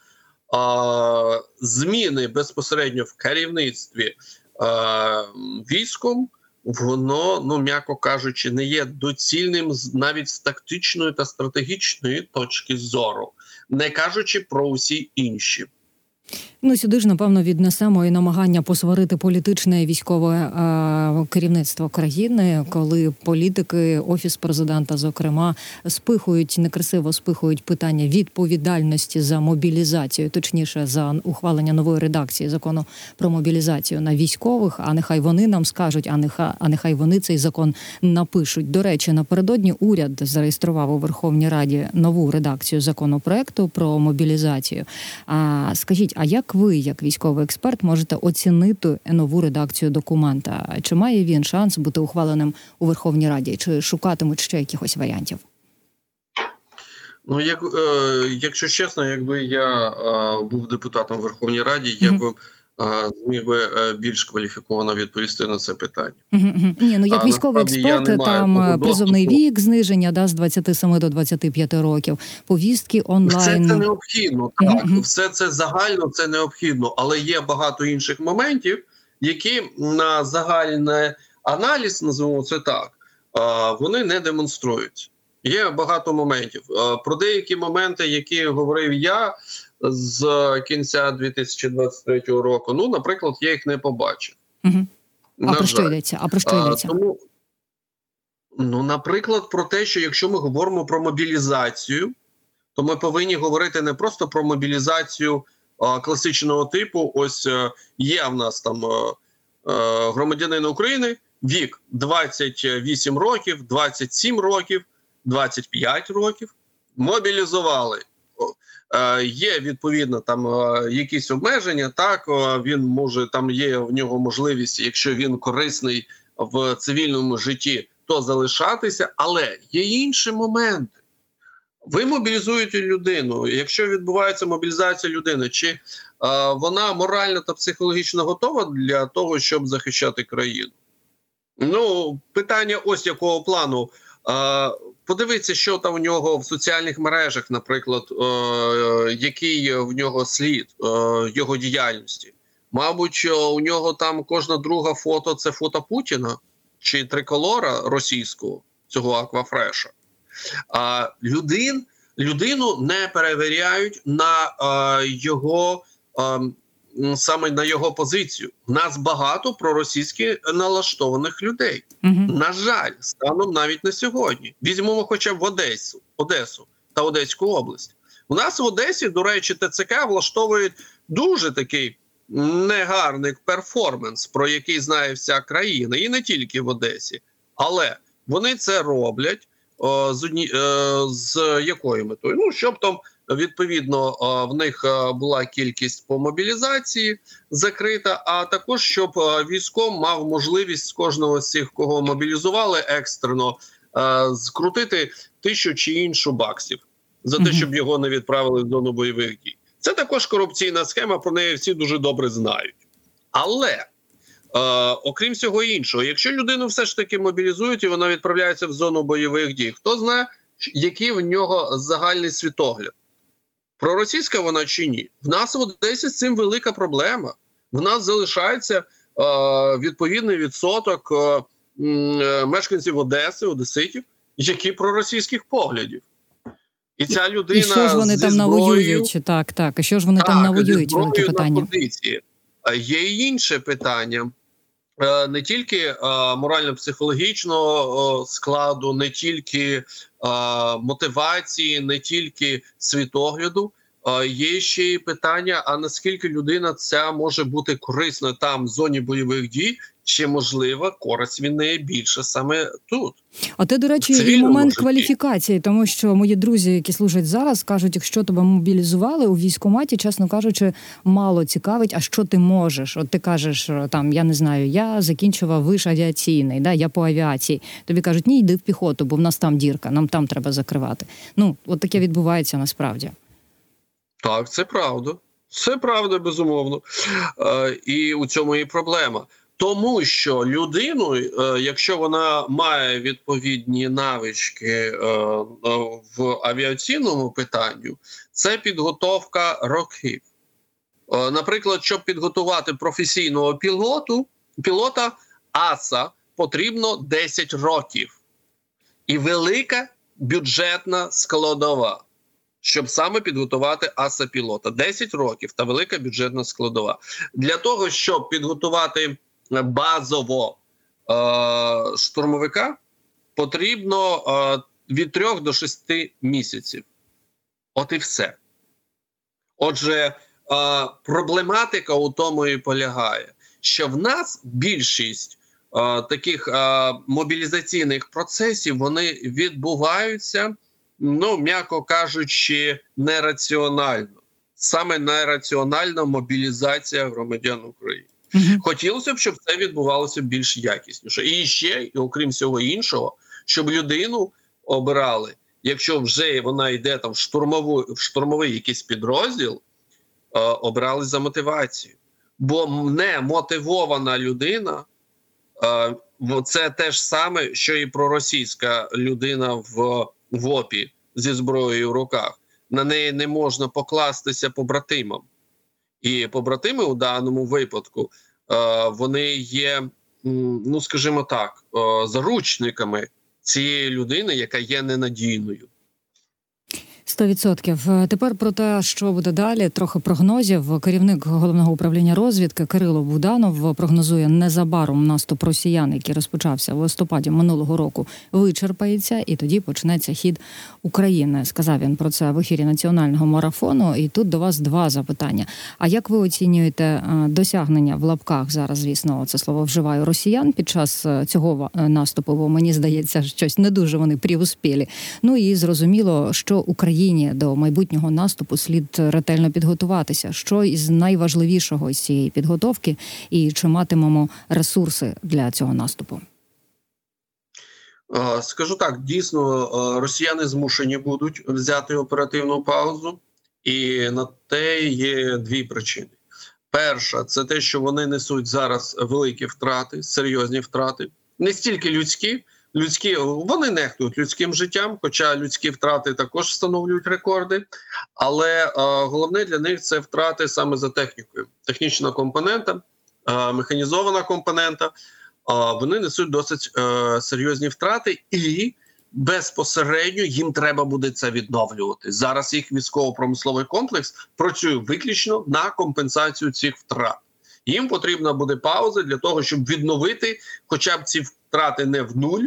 зміни 1.61 2.27
безпосередньо 2.27 3.03
в 3.03 3.13
керівництві 3.13 4.15
а, 4.59 5.23
військом 5.71 6.29
воно, 6.63 7.39
ну 7.39 7.57
м'яко 7.57 7.95
кажучи, 7.95 8.51
не 8.51 8.63
є 8.63 8.85
доцільним 8.85 9.71
навіть 9.93 10.29
з 10.29 10.39
тактичної 10.39 11.13
та 11.13 11.25
стратегічної 11.25 12.21
точки 12.21 12.77
зору, 12.77 13.31
не 13.69 13.89
кажучи 13.89 14.39
про 14.39 14.67
усі 14.67 15.11
інші. 15.15 15.65
Ну 16.61 16.77
сюди 16.77 16.99
ж 16.99 17.07
напевно 17.07 17.43
віднесемо 17.43 18.05
і 18.05 18.11
намагання 18.11 18.61
посварити 18.61 19.17
політичне 19.17 19.83
і 19.83 19.85
військове 19.85 20.35
е, 20.35 21.25
керівництво 21.29 21.89
країни, 21.89 22.65
коли 22.69 23.13
політики, 23.23 23.99
офіс 23.99 24.37
президента, 24.37 24.97
зокрема, 24.97 25.55
спихують 25.87 26.55
некрасиво 26.59 27.13
спихують 27.13 27.63
питання 27.63 28.07
відповідальності 28.07 29.21
за 29.21 29.39
мобілізацію, 29.39 30.29
точніше 30.29 30.85
за 30.85 31.15
ухвалення 31.23 31.73
нової 31.73 31.99
редакції 31.99 32.49
закону 32.49 32.85
про 33.17 33.29
мобілізацію 33.29 34.01
на 34.01 34.15
військових. 34.15 34.79
А 34.83 34.93
нехай 34.93 35.19
вони 35.19 35.47
нам 35.47 35.65
скажуть, 35.65 36.07
а 36.11 36.17
нехай, 36.17 36.51
а 36.59 36.69
нехай 36.69 36.93
вони 36.93 37.19
цей 37.19 37.37
закон 37.37 37.75
напишуть. 38.01 38.71
До 38.71 38.83
речі, 38.83 39.13
напередодні 39.13 39.71
уряд 39.71 40.11
зареєстрував 40.21 40.91
у 40.91 40.97
Верховній 40.97 41.49
Раді 41.49 41.87
нову 41.93 42.31
редакцію 42.31 42.81
законопроекту 42.81 43.67
про 43.67 43.99
мобілізацію. 43.99 44.85
А 45.27 45.71
скажіть, 45.73 46.13
а 46.15 46.25
як 46.25 46.48
ви, 46.53 46.77
як 46.77 47.03
військовий 47.03 47.43
експерт, 47.43 47.83
можете 47.83 48.15
оцінити 48.15 48.99
нову 49.05 49.41
редакцію 49.41 49.91
документа? 49.91 50.77
Чи 50.81 50.95
має 50.95 51.25
він 51.25 51.43
шанс 51.43 51.77
бути 51.77 51.99
ухваленим 51.99 52.53
у 52.79 52.85
Верховній 52.85 53.29
Раді? 53.29 53.57
Чи 53.57 53.81
шукатимуть 53.81 54.39
ще 54.39 54.59
якихось 54.59 54.97
варіантів? 54.97 55.39
Ну, 57.27 57.41
як 57.41 57.63
е, 57.63 58.27
якщо 58.29 58.67
чесно, 58.67 59.09
якби 59.09 59.43
я 59.43 59.89
е, 59.89 60.43
був 60.43 60.67
депутатом 60.67 61.17
в 61.17 61.21
Верховній 61.21 61.61
Раді, 61.61 61.97
я 62.01 62.11
б 62.11 62.35
зміг 63.25 63.45
би 63.45 63.63
е, 63.63 63.93
більш 63.93 64.23
кваліфіковано 64.23 64.95
відповісти 64.95 65.47
на 65.47 65.57
це 65.57 65.73
питання. 65.73 66.11
Ні, 66.81 66.97
ну 66.99 67.05
як 67.05 67.25
військовий 67.25 67.63
експерт, 67.63 68.25
там 68.25 68.57
е, 68.57 68.77
призовний 68.77 69.27
вік, 69.27 69.59
зниження 69.59 70.11
да 70.11 70.27
з 70.27 70.33
27 70.33 70.99
до 70.99 71.09
25 71.09 71.73
років, 71.73 72.19
повістки 72.47 73.01
онлайн. 73.05 73.39
Все 73.39 73.69
це 73.69 73.75
необхідно. 73.75 74.51
Так 74.57 74.85
все 74.85 75.29
це 75.29 75.51
загально 75.51 76.09
це 76.09 76.27
необхідно, 76.27 76.93
але 76.97 77.19
є 77.19 77.41
багато 77.41 77.85
інших 77.85 78.19
моментів, 78.19 78.83
які 79.21 79.63
на 79.77 80.25
загальний 80.25 81.11
аналіз 81.43 82.03
називаємо 82.03 82.43
це 82.43 82.59
так. 82.59 82.91
Вони 83.79 84.03
не 84.03 84.19
демонструються. 84.19 85.07
Є 85.43 85.69
багато 85.69 86.13
моментів. 86.13 86.61
Про 87.05 87.15
деякі 87.15 87.55
моменти, 87.55 88.07
які 88.07 88.45
говорив 88.45 88.93
я 88.93 89.35
з 89.81 90.61
кінця 90.67 91.11
2023 91.11 92.19
року. 92.27 92.73
Ну, 92.73 92.87
наприклад, 92.87 93.35
я 93.41 93.51
їх 93.51 93.65
не 93.65 93.77
побачив. 93.77 94.35
Угу. 94.63 94.87
А 95.47 95.53
про 95.53 95.67
що 95.67 95.81
йдеться? 95.81 96.19
А 96.21 96.27
про 96.27 96.39
що 96.39 96.65
йдеться? 96.65 96.87
А, 96.87 96.91
тому, 96.91 97.19
ну, 98.57 98.83
наприклад, 98.83 99.49
про 99.49 99.63
те, 99.63 99.85
що 99.85 99.99
якщо 99.99 100.29
ми 100.29 100.37
говоримо 100.37 100.85
про 100.85 101.01
мобілізацію, 101.01 102.13
то 102.73 102.83
ми 102.83 102.95
повинні 102.95 103.35
говорити 103.35 103.81
не 103.81 103.93
просто 103.93 104.27
про 104.27 104.43
мобілізацію 104.43 105.43
а, 105.79 105.99
класичного 105.99 106.65
типу. 106.65 107.11
Ось 107.15 107.45
е, 107.45 107.71
є 107.97 108.27
в 108.27 108.35
нас 108.35 108.61
там 108.61 108.85
а, 108.85 109.13
а, 109.65 110.11
громадянин 110.11 110.65
України, 110.65 111.17
вік 111.43 111.81
28 111.91 113.17
років, 113.17 113.63
27 113.63 114.39
років, 114.39 114.85
25 115.25 116.09
років. 116.09 116.55
Мобілізували 116.97 117.99
Е, 117.99 118.05
є 119.23 119.59
відповідно 119.59 120.19
там 120.19 120.47
е, 120.47 120.91
якісь 120.91 121.31
обмеження. 121.31 121.89
Так 121.89 122.25
е, 122.27 122.61
він 122.65 122.79
може 122.79 123.27
там 123.31 123.49
є 123.49 123.77
в 123.77 123.91
нього 123.93 124.19
можливість, 124.19 124.79
якщо 124.79 125.15
він 125.15 125.37
корисний 125.37 126.07
в 126.37 126.75
цивільному 126.75 127.37
житті, 127.37 127.89
то 128.05 128.21
залишатися, 128.21 129.13
але 129.15 129.57
є 129.71 129.83
інші 129.83 130.31
моменти. 130.31 130.99
Ви 131.85 132.05
мобілізуєте 132.05 132.81
людину. 132.81 133.47
Якщо 133.47 133.87
відбувається 133.87 134.45
мобілізація 134.45 135.13
людини, 135.13 135.49
чи 135.49 135.67
е, 135.67 135.79
вона 136.53 136.93
морально 136.93 137.41
та 137.41 137.53
психологічно 137.53 138.23
готова 138.23 138.65
для 138.65 139.05
того, 139.05 139.39
щоб 139.39 139.67
захищати 139.67 140.23
країну? 140.23 140.71
Ну, 141.57 142.19
питання 142.33 142.77
ось 142.77 143.05
якого 143.05 143.43
плану. 143.43 143.89
Е, 144.29 144.71
Подивіться, 145.09 145.55
що 145.55 145.77
там 145.77 145.93
у 145.93 145.99
нього 145.99 146.37
в 146.37 146.45
соціальних 146.45 146.99
мережах, 146.99 147.51
наприклад, 147.51 148.03
е, 148.11 149.13
який 149.19 149.75
в 149.75 149.91
нього 149.91 150.25
слід 150.25 150.67
е, 150.83 150.85
його 151.35 151.57
діяльності. 151.57 152.33
Мабуть, 152.71 153.25
у 153.25 153.59
нього 153.59 153.93
там 153.93 154.23
кожна 154.23 154.57
друга 154.57 154.93
фото 154.93 155.33
це 155.33 155.51
фото 155.51 155.81
Путіна 155.81 156.37
чи 156.79 157.05
триколора 157.05 157.81
російського 157.81 158.61
цього 158.87 159.13
Аквафреша. 159.13 159.89
А 160.67 161.09
людин, 161.23 161.85
людину 162.19 162.77
не 162.81 163.07
перевіряють 163.13 164.01
на 164.05 164.55
е, 165.01 165.07
його. 165.07 165.83
Е, 166.19 166.39
саме 167.15 167.51
на 167.51 167.63
його 167.63 167.91
позицію. 167.93 168.49
У 168.67 168.71
нас 168.71 168.97
багато 168.97 169.53
проросійськи 169.53 170.39
налаштованих 170.53 171.43
людей. 171.43 171.83
Угу. 172.03 172.13
На 172.13 172.53
жаль, 172.53 172.91
станом 172.99 173.51
навіть 173.51 173.83
на 173.83 173.91
сьогодні. 173.91 174.55
Візьмемо, 174.63 175.03
хоча 175.03 175.33
б 175.33 175.37
в 175.37 175.43
Одесу, 175.43 176.01
Одесу 176.17 176.67
та 176.93 177.01
Одеську 177.01 177.45
область. 177.45 177.95
У 178.27 178.35
нас 178.35 178.59
в 178.59 178.63
Одесі, 178.63 179.09
до 179.09 179.23
речі, 179.23 179.55
ТЦК 179.55 180.07
влаштовують 180.07 180.73
дуже 181.07 181.51
такий 181.51 181.97
негарний 182.29 183.33
перформанс, 183.45 184.27
про 184.27 184.47
який 184.47 184.79
знає 184.79 185.13
вся 185.13 185.41
країна, 185.41 185.97
і 185.97 186.09
не 186.09 186.21
тільки 186.21 186.61
в 186.61 186.67
Одесі, 186.67 187.21
але 187.55 187.97
вони 188.27 188.55
це 188.55 188.83
роблять 188.83 189.47
о, 189.77 190.13
з, 190.13 190.23
одні, 190.23 190.51
е, 190.53 190.99
з 191.09 191.61
якою 191.65 192.05
метою? 192.05 192.35
Ну 192.37 192.51
щоб 192.51 192.79
там 192.79 192.99
Відповідно, 193.29 194.17
в 194.51 194.53
них 194.53 194.85
була 195.13 195.45
кількість 195.45 196.07
по 196.07 196.19
мобілізації 196.19 197.19
закрита. 197.51 198.23
А 198.25 198.45
також 198.45 198.81
щоб 198.81 199.11
військом 199.49 199.93
мав 199.93 200.27
можливість 200.27 200.85
з 200.85 200.93
кожного 200.93 201.41
з 201.41 201.49
цих, 201.49 201.71
кого 201.71 202.01
мобілізували, 202.01 202.79
екстрено 202.87 203.57
скрутити 204.35 205.11
тисячу 205.41 205.75
чи 205.75 205.93
іншу 205.93 206.31
баксів 206.31 206.79
за 207.23 207.37
те, 207.37 207.51
щоб 207.51 207.75
його 207.75 207.97
не 207.97 208.09
відправили 208.09 208.63
в 208.63 208.69
зону 208.69 208.91
бойових 208.91 209.39
дій. 209.39 209.57
Це 209.79 209.93
також 209.93 210.25
корупційна 210.25 210.85
схема. 210.85 211.19
Про 211.19 211.31
неї 211.31 211.55
всі 211.55 211.73
дуже 211.73 211.97
добре 211.97 212.29
знають. 212.29 212.75
Але 213.31 213.71
е, 213.71 213.87
окрім 214.91 215.33
всього 215.33 215.63
іншого, 215.63 216.03
якщо 216.03 216.31
людину 216.31 216.67
все 216.67 216.85
ж 216.85 216.95
таки 216.95 217.19
мобілізують 217.19 217.83
і 217.83 217.87
вона 217.87 218.09
відправляється 218.09 218.67
в 218.67 218.73
зону 218.73 219.03
бойових 219.03 219.53
дій, 219.53 219.73
хто 219.77 219.97
знає, 219.97 220.27
який 220.73 221.11
в 221.11 221.21
нього 221.21 221.77
загальний 221.77 222.31
світогляд. 222.31 222.91
Проросійська 223.79 224.39
вона 224.39 224.65
чи 224.65 224.87
ні? 224.87 225.09
В 225.23 225.27
нас 225.27 225.55
в 225.55 225.59
Одесі 225.59 226.09
з 226.09 226.17
цим 226.17 226.35
велика 226.35 226.71
проблема. 226.71 227.33
В 227.71 227.81
нас 227.81 228.03
залишається 228.03 228.77
е, 228.77 228.83
відповідний 229.77 230.37
відсоток 230.37 231.11
е, 231.11 231.43
е, 231.85 232.45
мешканців 232.45 232.97
Одеси, 232.97 233.45
Одеситів, 233.45 234.03
які 234.37 234.71
проросійських 234.71 235.43
поглядів. 235.43 236.01
І 236.97 237.05
ця 237.05 237.29
людина 237.29 237.59
і 237.59 237.63
що 237.63 237.87
ж 237.89 237.95
вони 237.95 238.17
там 238.17 238.31
зброєю, 238.31 238.37
навоюють? 238.37 239.17
Так, 239.25 239.53
так. 239.53 239.79
І 239.79 239.83
що 239.83 239.99
ж 239.99 240.05
вони 240.05 240.21
там 240.21 240.43
навоюють? 240.43 240.93
Велике 240.93 241.21
на 241.21 241.27
питання. 241.27 241.65
позиції. 241.65 242.21
Е, 242.69 242.77
Є 242.77 243.03
і 243.03 243.17
інше 243.19 243.59
питання. 243.59 244.31
Е, 245.01 245.27
Не 245.27 245.41
тільки 245.41 245.95
морально-психологічного 246.37 248.25
складу, 248.27 248.93
не 248.93 249.09
тільки 249.09 249.83
мотивації, 250.81 251.79
не 251.79 251.99
тільки 251.99 252.63
світогляду. 252.77 253.71
Е, 254.07 254.27
Є 254.27 254.59
ще 254.59 254.83
й 254.83 254.97
питання: 254.97 255.63
а 255.65 255.77
наскільки 255.77 256.29
людина 256.29 256.73
ця 256.73 257.11
може 257.11 257.43
бути 257.43 257.75
корисна 257.75 258.33
там 258.33 258.65
в 258.65 258.67
зоні 258.67 259.01
бойових 259.01 259.49
дій, 259.49 259.77
чи 260.03 260.27
можлива 260.27 260.91
користь 260.99 261.41
від 261.41 261.55
неї 261.55 261.77
більше 261.77 262.23
саме 262.23 262.71
тут? 262.85 263.13
А 263.57 263.65
те, 263.65 263.77
до 263.77 263.87
речі, 263.87 264.13
і 264.13 264.37
момент 264.37 264.71
житті. 264.71 264.81
кваліфікації, 264.81 265.59
тому 265.59 265.85
що 265.85 266.15
мої 266.15 266.35
друзі, 266.35 266.71
які 266.71 266.93
служать 266.93 267.27
зараз, 267.27 267.63
кажуть, 267.63 267.95
якщо 267.95 268.23
тебе 268.23 268.43
мобілізували 268.43 269.27
у 269.27 269.37
військкоматі, 269.37 269.97
чесно 269.97 270.27
кажучи, 270.27 270.73
мало 271.03 271.45
цікавить, 271.45 271.93
а 271.93 271.99
що 271.99 272.25
ти 272.25 272.37
можеш? 272.37 272.97
От 272.97 273.09
ти 273.09 273.19
кажеш 273.19 273.69
е, 273.69 273.87
там, 273.91 274.13
я 274.13 274.23
не 274.23 274.33
знаю, 274.33 274.67
я 274.67 275.01
закінчував 275.01 275.63
виш 275.63 275.87
авіаційний, 275.87 276.59
да, 276.59 276.73
я 276.73 276.89
по 276.89 277.05
авіації. 277.05 277.61
Тобі 277.85 278.01
кажуть, 278.01 278.27
ні, 278.27 278.39
йди 278.39 278.55
в 278.55 278.59
піхоту, 278.59 279.05
бо 279.05 279.15
в 279.15 279.19
нас 279.19 279.37
там 279.37 279.57
дірка, 279.57 279.91
нам 279.91 280.07
там 280.07 280.27
треба 280.27 280.51
закривати. 280.51 281.05
Ну, 281.37 281.57
от 281.65 281.79
таке 281.79 281.99
відбувається 281.99 282.57
насправді. 282.57 283.11
Так, 284.23 284.51
це 284.51 284.65
правда. 284.65 285.15
Це 285.49 285.77
правда, 285.77 286.19
безумовно. 286.19 286.81
Е, 287.39 287.79
і 287.85 288.13
у 288.13 288.25
цьому 288.25 288.55
і 288.55 288.65
проблема. 288.65 289.27
Тому 289.59 290.05
що 290.05 290.45
людину, 290.45 291.15
е, 291.15 291.59
якщо 291.59 291.97
вона 291.97 292.47
має 292.47 292.99
відповідні 292.99 293.89
навички 293.89 294.67
е, 294.67 294.97
е, 295.01 295.43
в 296.17 296.39
авіаційному 296.43 297.31
питанню, 297.31 297.97
це 298.31 298.57
підготовка 298.57 299.59
років. 299.61 300.21
Наприклад, 301.11 301.83
щоб 301.83 302.03
підготувати 302.03 302.73
професійного 302.73 303.57
пілоту, 303.57 304.27
пілота 304.63 305.11
АСА 305.51 306.11
потрібно 306.35 306.97
10 306.97 307.53
років. 307.53 308.19
І 309.07 309.17
велика 309.17 309.87
бюджетна 310.17 311.11
складова 311.11 312.03
щоб 312.69 312.89
саме 312.89 313.21
підготувати 313.21 313.91
аса 313.95 314.27
пілота 314.27 314.71
10 314.71 315.13
років 315.13 315.51
та 315.51 315.63
велика 315.63 315.97
бюджетна 315.99 316.43
складова 316.43 316.99
для 317.33 317.57
того, 317.57 317.89
щоб 317.89 318.29
підготувати 318.29 319.17
базово 319.51 320.57
е, 321.09 321.97
штурмовика, 321.97 322.77
потрібно 323.35 324.23
е, 324.27 324.93
від 324.93 325.11
3 325.11 325.39
до 325.39 325.53
6 325.53 325.91
місяців. 326.21 326.83
От 327.73 327.91
і 327.91 327.97
все. 327.97 328.37
Отже, 329.57 329.95
е, 329.95 330.15
проблематика 331.03 331.93
у 331.93 332.09
тому 332.09 332.45
і 332.45 332.57
полягає, 332.57 333.33
що 333.61 333.87
в 333.87 333.97
нас 333.97 334.41
більшість 334.43 335.37
е, 335.75 336.01
таких 336.01 336.47
е, 336.47 336.93
мобілізаційних 337.07 338.09
процесів 338.09 338.77
вони 338.77 339.13
відбуваються 339.13 340.55
ну 340.99 341.37
м'яко 341.37 341.83
кажучи, 341.83 342.79
нераціонально. 342.97 344.19
Саме 344.55 344.99
нераціональна 344.99 346.05
мобілізація 346.05 347.09
громадян 347.09 347.65
України. 347.65 348.07
Хотілося 348.61 349.13
б, 349.13 349.17
щоб 349.17 349.35
це 349.45 349.57
відбувалося 349.57 350.21
більш 350.21 350.57
якісніше. 350.57 351.27
І 351.27 351.45
ще, 351.45 351.83
і 351.83 351.97
окрім 351.97 352.29
всього 352.29 352.59
іншого, 352.59 353.15
щоб 353.45 353.69
людину 353.69 354.31
обирали, 354.63 355.35
якщо 355.63 355.99
вже 355.99 356.41
вона 356.41 356.69
йде 356.69 356.97
там 356.97 357.11
в 357.11 357.17
штурмову 357.17 357.85
в 357.89 357.99
штурмовий 357.99 358.53
якийсь 358.53 358.83
підрозділ, 358.83 359.61
е, 360.35 360.39
обрали 360.39 361.05
за 361.05 361.19
мотивацію. 361.19 361.95
Бо 362.39 362.67
не 362.91 363.21
мотивована 363.21 364.19
людина. 364.19 364.85
е, 365.63 365.95
Це 366.45 366.69
те 366.69 366.91
ж 366.91 367.05
саме, 367.05 367.55
що 367.55 367.75
і 367.75 367.85
проросійська 367.85 368.89
людина 368.93 369.53
в 369.53 370.05
в 370.31 370.47
ОПі 370.47 370.91
зі 371.15 371.33
зброєю 371.33 371.89
в 371.89 371.93
руках. 371.93 372.41
На 372.69 372.83
неї 372.83 373.11
не 373.11 373.27
можна 373.27 373.67
покластися 373.67 374.49
побратимам. 374.49 375.21
І 376.01 376.27
побратими 376.27 376.83
у 376.83 376.95
даному 376.95 377.45
випадку 377.45 378.11
е, 378.51 378.89
вони 378.89 379.35
є, 379.35 379.89
ну 380.23 380.81
скажімо 380.81 381.23
так, 381.23 381.63
е, 381.75 382.07
заручниками 382.07 383.07
цієї 383.41 383.89
людини, 383.89 384.35
яка 384.35 384.57
є 384.57 384.81
ненадійною. 384.81 385.68
Сто 387.11 387.27
відсотків. 387.27 387.89
Е, 387.89 388.07
Тепер 388.07 388.35
про 388.35 388.51
те, 388.51 388.81
що 388.81 389.11
буде 389.11 389.31
далі, 389.31 389.69
трохи 389.69 389.99
прогнозів. 389.99 390.79
Керівник 390.79 391.27
головного 391.27 391.71
управління 391.71 392.15
розвідки 392.15 392.65
Кирило 392.65 393.01
Буданов 393.01 393.75
прогнозує 393.75 394.29
незабаром 394.29 395.07
наступ 395.07 395.43
росіян, 395.43 395.93
який 395.93 396.15
розпочався 396.15 396.73
в 396.73 396.77
листопаді 396.77 397.29
минулого 397.29 397.77
року, 397.77 398.07
вичерпається, 398.31 399.23
і 399.25 399.35
тоді 399.35 399.59
почнеться 399.59 400.13
хід 400.13 400.39
України. 400.83 401.45
Сказав 401.45 401.79
він 401.79 401.95
про 401.95 402.09
це 402.09 402.31
в 402.31 402.39
ефірі 402.39 402.65
національного 402.65 403.25
марафону. 403.25 403.95
І 403.95 404.07
тут 404.07 404.29
до 404.29 404.39
вас 404.39 404.59
два 404.59 404.89
запитання. 404.89 405.45
А 405.79 405.87
як 405.87 406.09
ви 406.09 406.17
оцінюєте 406.17 406.83
е, 406.83 407.27
досягнення 407.27 407.95
в 407.95 408.03
лапках 408.03 408.51
зараз? 408.51 408.77
Звісно, 408.77 409.23
це 409.25 409.37
слово 409.37 409.63
вживаю 409.63 410.05
росіян 410.05 410.53
під 410.53 410.69
час 410.69 411.05
е, 411.05 411.25
цього 411.25 411.69
наступу? 411.73 412.35
Бо 412.35 412.49
мені 412.49 412.73
здається, 412.73 413.23
щось 413.23 413.57
не 413.57 413.71
дуже 413.71 413.97
вони 413.97 414.17
пріуспілі. 414.17 414.87
Ну 415.23 415.37
і 415.37 415.55
зрозуміло, 415.55 416.33
що 416.33 416.59
Україні 416.99 417.31
до 417.33 417.55
майбутнього 417.55 418.11
наступу 418.11 418.57
слід 418.57 418.85
ретельно 418.97 419.51
підготуватися. 419.51 420.33
Що 420.33 420.63
із 420.63 420.89
найважливішого 420.89 421.93
з 421.93 421.99
цієї 421.99 422.29
підготовки, 422.29 422.97
і 423.29 423.51
чи 423.51 423.67
матимемо 423.67 424.29
ресурси 424.49 425.15
для 425.23 425.51
цього 425.51 425.73
наступу? 425.73 426.21
Е, 428.15 428.41
Скажу 428.41 428.75
так: 428.75 429.03
дійсно, 429.03 429.63
е, 429.63 429.99
росіяни 429.99 430.47
змушені 430.47 430.97
будуть 430.97 431.43
взяти 431.47 431.95
оперативну 431.95 432.63
паузу, 432.63 433.19
і 433.63 434.09
на 434.09 434.27
те 434.47 434.83
є 434.83 435.37
дві 435.37 435.63
причини. 435.63 436.09
Перша 436.71 437.23
це 437.23 437.45
те, 437.45 437.61
що 437.61 437.81
вони 437.81 438.07
несуть 438.07 438.47
зараз 438.47 438.95
великі 438.99 439.45
втрати, 439.45 440.03
серйозні 440.03 440.59
втрати, 440.59 441.07
не 441.39 441.53
стільки 441.53 441.89
людські. 441.91 442.43
Людські 442.75 443.15
вони 443.17 443.69
нехтують 443.71 444.17
людським 444.17 444.53
життям, 444.53 444.99
хоча 445.01 445.35
людські 445.35 445.69
втрати 445.69 446.13
також 446.13 446.45
встановлюють 446.45 447.07
рекорди. 447.07 447.65
Але 448.15 448.65
е, 448.65 448.71
головне 449.05 449.45
для 449.45 449.59
них 449.59 449.81
це 449.81 449.99
втрати 449.99 450.47
саме 450.47 450.77
за 450.77 450.89
технікою. 450.89 451.47
Технічна 451.65 452.11
компонента, 452.11 452.81
е, 453.29 453.53
механізована 453.53 454.23
компонента. 454.23 454.85
Е, 454.85 454.91
вони 455.81 455.99
несуть 455.99 456.29
досить 456.29 456.71
е, 456.77 457.21
серйозні 457.21 457.67
втрати, 457.67 458.23
і 458.31 458.73
безпосередньо 459.11 460.23
їм 460.23 460.53
треба 460.53 460.85
буде 460.85 461.11
це 461.11 461.31
відновлювати. 461.31 462.11
Зараз 462.11 462.53
їх 462.53 462.71
військово-промисловий 462.71 463.65
комплекс 463.65 464.15
працює 464.35 464.75
виключно 464.75 465.43
на 465.47 465.69
компенсацію 465.69 466.51
цих 466.51 466.77
втрат. 466.77 467.17
Їм 467.65 467.87
потрібна 467.87 468.33
буде 468.33 468.55
пауза 468.55 469.03
для 469.03 469.17
того, 469.17 469.43
щоб 469.43 469.69
відновити, 469.69 470.39
хоча 470.67 470.97
б 470.97 471.03
ці 471.03 471.21
втрати 471.21 471.85
не 471.85 472.01
в 472.01 472.17
нуль 472.17 472.45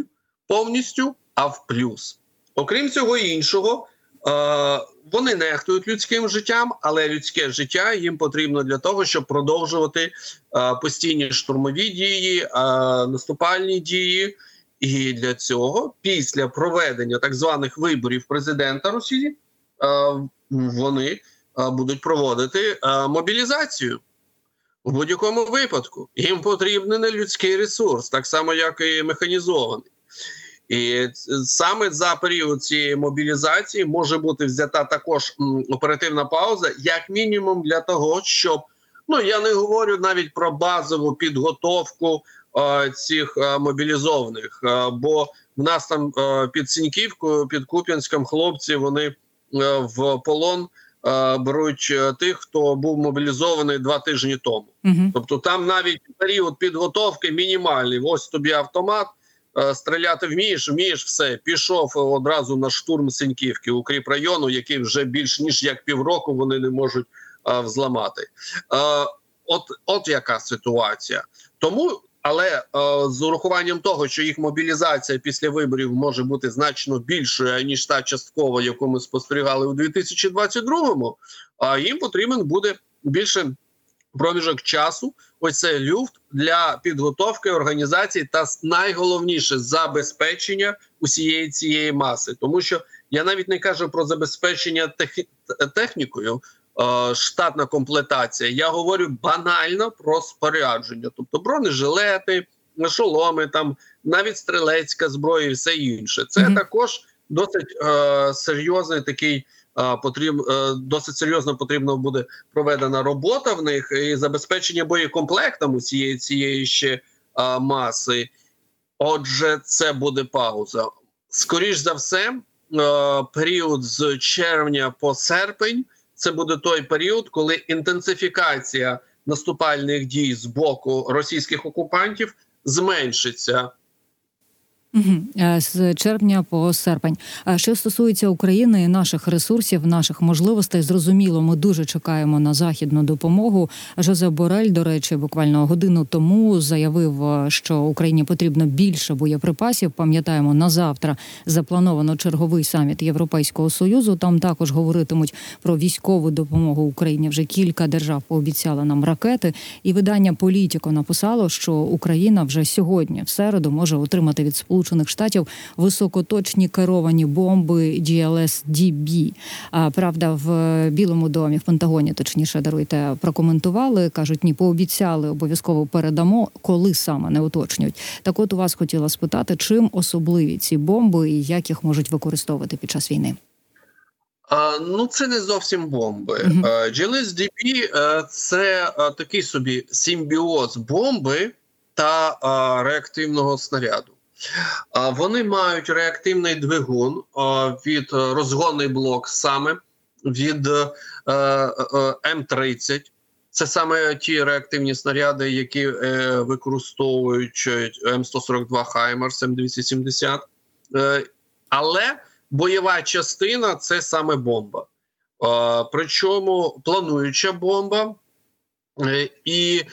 повністю, 0.53 1.15
а 1.35 1.45
в 1.45 1.67
плюс. 1.67 2.19
Окрім 2.55 2.89
цього 2.89 3.17
іншого, 3.17 3.87
е, 4.27 4.79
вони 5.11 5.35
нехтують 5.35 5.87
людським 5.87 6.29
життям, 6.29 6.73
але 6.81 7.09
людське 7.09 7.51
життя 7.51 7.93
їм 7.93 8.17
потрібно 8.17 8.63
для 8.63 8.77
того, 8.77 9.05
щоб 9.05 9.25
продовжувати 9.25 10.01
е, 10.01 10.11
постійні 10.81 11.31
штурмові 11.31 11.89
дії, 11.89 12.39
е, 12.41 12.49
наступальні 13.07 13.79
дії. 13.79 14.37
І 14.79 15.13
для 15.13 15.33
цього, 15.33 15.93
після 16.01 16.47
проведення 16.47 17.19
так 17.19 17.33
званих 17.33 17.77
виборів 17.77 18.25
президента 18.27 18.91
Росії, 18.91 19.37
вони 20.49 21.21
будуть 21.57 22.01
проводити 22.01 22.79
мобілізацію. 23.09 23.99
В 24.83 24.91
будь-якому 24.91 25.45
випадку 25.45 26.09
їм 26.15 26.41
потрібен 26.41 27.01
не 27.01 27.11
людський 27.11 27.57
ресурс, 27.57 28.09
так 28.09 28.25
само 28.25 28.53
як 28.53 28.81
і 28.81 29.03
механізований. 29.03 29.91
І 30.73 31.09
саме 31.45 31.89
за 31.89 32.15
період 32.15 32.63
цієї 32.63 32.95
мобілізації 32.95 33.85
може 33.85 34.17
бути 34.17 34.45
взята 34.45 34.83
також 34.83 35.33
оперативна 35.69 36.25
пауза, 36.25 36.71
як 36.79 37.09
мінімум, 37.09 37.61
для 37.61 37.81
того, 37.81 38.21
щоб 38.23 38.61
ну 39.07 39.21
я 39.21 39.39
не 39.39 39.53
говорю 39.53 39.97
навіть 39.97 40.33
про 40.33 40.51
базову 40.51 41.15
підготовку 41.15 42.21
е, 42.57 42.91
цих 42.91 43.37
е, 43.37 43.59
мобілізованих, 43.59 44.59
е, 44.63 44.89
бо 44.93 45.27
в 45.57 45.63
нас 45.63 45.87
там 45.87 46.13
е, 46.17 46.47
під 46.47 46.69
Сіньківкою, 46.69 47.47
під 47.47 47.65
Куп'янськом 47.65 48.25
хлопці 48.25 48.75
вони 48.75 49.05
е, 49.05 49.15
в 49.77 50.21
полон 50.25 50.67
беруть 51.39 51.87
е, 51.91 52.13
тих, 52.13 52.37
хто 52.39 52.75
був 52.75 52.97
мобілізований 52.97 53.79
два 53.79 53.99
тижні 53.99 54.37
тому. 54.37 54.65
Угу. 54.83 55.11
Тобто 55.13 55.37
там 55.37 55.65
навіть 55.65 56.01
період 56.17 56.57
підготовки 56.57 57.31
мінімальний. 57.31 57.99
Ось 58.03 58.27
тобі 58.27 58.51
автомат, 58.51 59.07
стріляти 59.73 60.27
вмієш, 60.27 60.69
вмієш 60.69 61.05
все. 61.05 61.39
Пішов 61.43 61.91
одразу 61.95 62.57
на 62.57 62.69
штурм 62.69 63.09
Синьківки, 63.09 63.71
укріп 63.71 64.07
району, 64.07 64.49
який 64.49 64.79
вже 64.79 65.03
більш 65.03 65.39
ніж 65.39 65.63
як 65.63 65.85
півроку 65.85 66.35
вони 66.35 66.59
не 66.59 66.69
можуть 66.69 67.07
е, 67.49 67.59
взламати. 67.59 68.21
Е, 68.21 68.27
от, 69.45 69.63
от 69.85 70.07
яка 70.07 70.39
ситуація. 70.39 71.23
Тому. 71.57 72.01
Але 72.23 72.49
е, 72.49 72.63
з 73.09 73.21
урахуванням 73.21 73.79
того, 73.79 74.07
що 74.07 74.23
їх 74.23 74.37
мобілізація 74.37 75.19
після 75.19 75.49
виборів 75.49 75.93
може 75.93 76.23
бути 76.23 76.51
значно 76.51 76.99
більшою 76.99 77.63
ніж 77.63 77.85
та 77.85 78.01
часткова, 78.01 78.61
яку 78.61 78.87
ми 78.87 78.99
спостерігали 78.99 79.67
у 79.67 79.73
2022-му, 79.73 81.17
а 81.57 81.77
їм 81.77 81.99
потрібен 81.99 82.43
буде 82.43 82.75
більше 83.03 83.55
проміжок 84.17 84.61
часу. 84.61 85.13
Ось 85.39 85.63
люфт 85.63 86.13
для 86.31 86.79
підготовки 86.83 87.51
організації 87.51 88.29
та 88.31 88.45
найголовніше 88.63 89.59
забезпечення 89.59 90.77
усієї 90.99 91.49
цієї 91.49 91.91
маси, 91.91 92.35
тому 92.41 92.61
що 92.61 92.81
я 93.11 93.23
навіть 93.23 93.47
не 93.47 93.59
кажу 93.59 93.89
про 93.89 94.05
забезпечення 94.05 94.87
тех... 94.87 95.19
технікою. 95.75 96.41
Е, 96.81 97.15
штатна 97.15 97.65
комплектація. 97.65 98.49
Я 98.49 98.69
говорю 98.69 99.17
банально 99.21 99.91
про 99.91 100.21
спорядження, 100.21 101.09
тобто 101.17 101.39
бронежилети, 101.39 102.47
шоломи, 102.89 103.47
там 103.47 103.77
навіть 104.03 104.37
стрілецька 104.37 105.09
зброя, 105.09 105.49
і 105.49 105.53
все 105.53 105.75
інше. 105.75 106.25
Це 106.29 106.41
mm 106.41 106.49
-hmm. 106.49 106.55
також 106.55 107.01
досить 107.29 107.77
е, 107.85 108.33
серйозний 108.33 109.01
такий. 109.01 109.45
Потріб, 110.03 110.41
е, 110.41 110.73
досить 110.77 111.17
серйозно 111.17 111.57
потрібно 111.57 111.97
буде 111.97 112.25
проведена 112.53 113.03
робота 113.03 113.53
в 113.53 113.63
них 113.63 113.91
і 113.91 114.15
забезпечення 114.15 114.85
боєкомплектом 114.85 115.75
усієї 115.75 116.17
цієї 116.17 116.65
ще 116.65 117.01
маси. 117.59 118.29
Отже, 118.97 119.61
це 119.63 119.93
буде 119.93 120.23
пауза. 120.23 120.87
Скоріш 121.29 121.77
за 121.77 121.93
все, 121.93 122.29
е, 122.29 122.39
період 123.33 123.83
з 123.83 124.17
червня 124.17 124.93
по 124.99 125.15
серпень 125.15 125.85
це 126.15 126.31
буде 126.31 126.57
той 126.57 126.81
період, 126.81 127.29
коли 127.29 127.55
інтенсифікація 127.55 128.99
наступальних 129.25 130.05
дій 130.05 130.35
з 130.35 130.45
боку 130.45 131.07
російських 131.09 131.65
окупантів 131.65 132.35
зменшиться. 132.65 133.71
Угу. 134.95 135.43
З 135.57 135.93
червня 135.93 136.45
по 136.49 136.73
серпень. 136.73 137.17
Що 137.55 137.75
стосується 137.75 138.27
України 138.27 138.87
наших 138.87 139.27
ресурсів, 139.27 139.87
наших 139.87 140.21
можливостей, 140.21 140.81
зрозуміло, 140.81 141.41
ми 141.41 141.55
дуже 141.55 141.85
чекаємо 141.85 142.39
на 142.39 142.53
західну 142.53 143.03
допомогу. 143.03 143.69
Жозеп 143.97 144.33
Борель, 144.33 144.71
до 144.71 144.83
речі, 144.83 145.15
буквально 145.15 145.67
годину 145.67 146.05
тому 146.05 146.61
заявив, 146.61 147.45
що 147.51 147.79
Україні 147.79 148.23
потрібно 148.23 148.65
більше 148.65 149.13
боєприпасів. 149.13 149.91
Пам'ятаємо, 149.91 150.53
на 150.53 150.69
завтра 150.69 151.17
заплановано 151.45 152.15
черговий 152.15 152.63
саміт 152.63 153.01
Європейського 153.01 153.69
союзу. 153.69 154.15
Там 154.15 154.39
також 154.39 154.71
говоритимуть 154.71 155.33
про 155.61 155.77
військову 155.77 156.31
допомогу 156.31 156.81
Україні. 156.83 157.29
Вже 157.29 157.45
кілька 157.45 157.87
держав 157.87 158.21
пообіцяли 158.21 158.85
нам 158.85 159.03
ракети. 159.03 159.53
І 159.83 159.93
видання 159.93 160.33
Політіко 160.33 160.91
написало, 160.91 161.49
що 161.49 161.73
Україна 161.73 162.43
вже 162.43 162.65
сьогодні, 162.65 163.23
в 163.23 163.29
середу, 163.29 163.71
може 163.71 163.97
отримати 163.97 164.43
від 164.43 164.55
Сполучених 164.55 164.82
Сполучених 164.83 165.09
Штатів 165.09 165.47
високоточні 165.77 166.67
керовані 166.67 167.25
бомби 167.25 167.91
GLSDB. 167.91 169.33
А 169.71 169.89
правда, 169.89 170.33
в 170.33 170.89
Білому 170.89 171.29
домі 171.29 171.57
в 171.57 171.61
Пентагоні, 171.61 172.13
точніше 172.13 172.61
даруйте, 172.61 173.15
прокоментували. 173.21 174.09
кажуть, 174.09 174.43
ні, 174.43 174.53
пообіцяли 174.53 175.29
обов'язково 175.29 175.85
передамо, 175.85 176.49
коли 176.61 176.93
саме 176.93 177.29
не 177.29 177.41
уточнюють. 177.41 177.95
Так, 178.23 178.39
от 178.39 178.53
у 178.53 178.57
вас 178.57 178.73
хотіла 178.75 179.09
спитати, 179.09 179.55
чим 179.55 179.89
особливі 179.91 180.57
ці 180.57 180.77
бомби 180.77 181.29
і 181.29 181.43
як 181.43 181.69
їх 181.69 181.83
можуть 181.83 182.11
використовувати 182.11 182.77
під 182.77 182.91
час 182.91 183.11
війни. 183.11 183.35
А, 184.49 184.79
ну, 184.79 185.07
це 185.07 185.27
не 185.27 185.39
зовсім 185.39 185.89
бомби. 185.89 186.33
Uh 186.33 186.61
-huh. 186.61 186.91
GLSDB– 186.91 188.27
це 188.29 188.93
такий 189.17 189.41
собі 189.41 189.85
симбіоз 189.91 190.77
бомби 190.77 191.51
та 191.93 192.37
реактивного 192.83 193.57
снаряду. 193.57 194.12
Вони 195.11 195.43
мають 195.43 195.89
реактивний 195.89 196.55
двигун 196.55 197.23
від 197.85 198.13
е, 198.13 198.33
розгонний 198.33 198.87
блок 198.87 199.27
саме 199.27 199.77
від 200.25 200.67
е, 200.67 200.91
е, 201.27 201.33
М30. 202.35 203.01
Це 203.49 203.67
саме 203.67 204.15
ті 204.15 204.43
реактивні 204.43 204.95
снаряди, 204.95 205.51
які 205.51 205.87
використовують 206.37 207.67
М142 208.05 208.83
Хаймерс, 208.83 209.43
М270. 209.43 210.39
Але 211.69 212.19
бойова 212.51 213.01
частина 213.01 213.75
це 213.75 214.01
саме 214.01 214.35
бомба. 214.35 214.85
Причому 215.91 216.81
плануюча 216.85 217.51
бомба, 217.51 218.15
і 219.45 219.83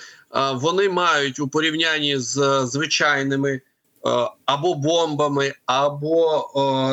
вони 0.55 0.89
мають 0.89 1.41
у 1.41 1.49
порівнянні 1.49 2.19
з 2.19 2.67
звичайними. 2.67 3.61
Е, 4.07 4.31
або 4.45 4.75
бомбами, 4.75 5.55
або 5.67 6.47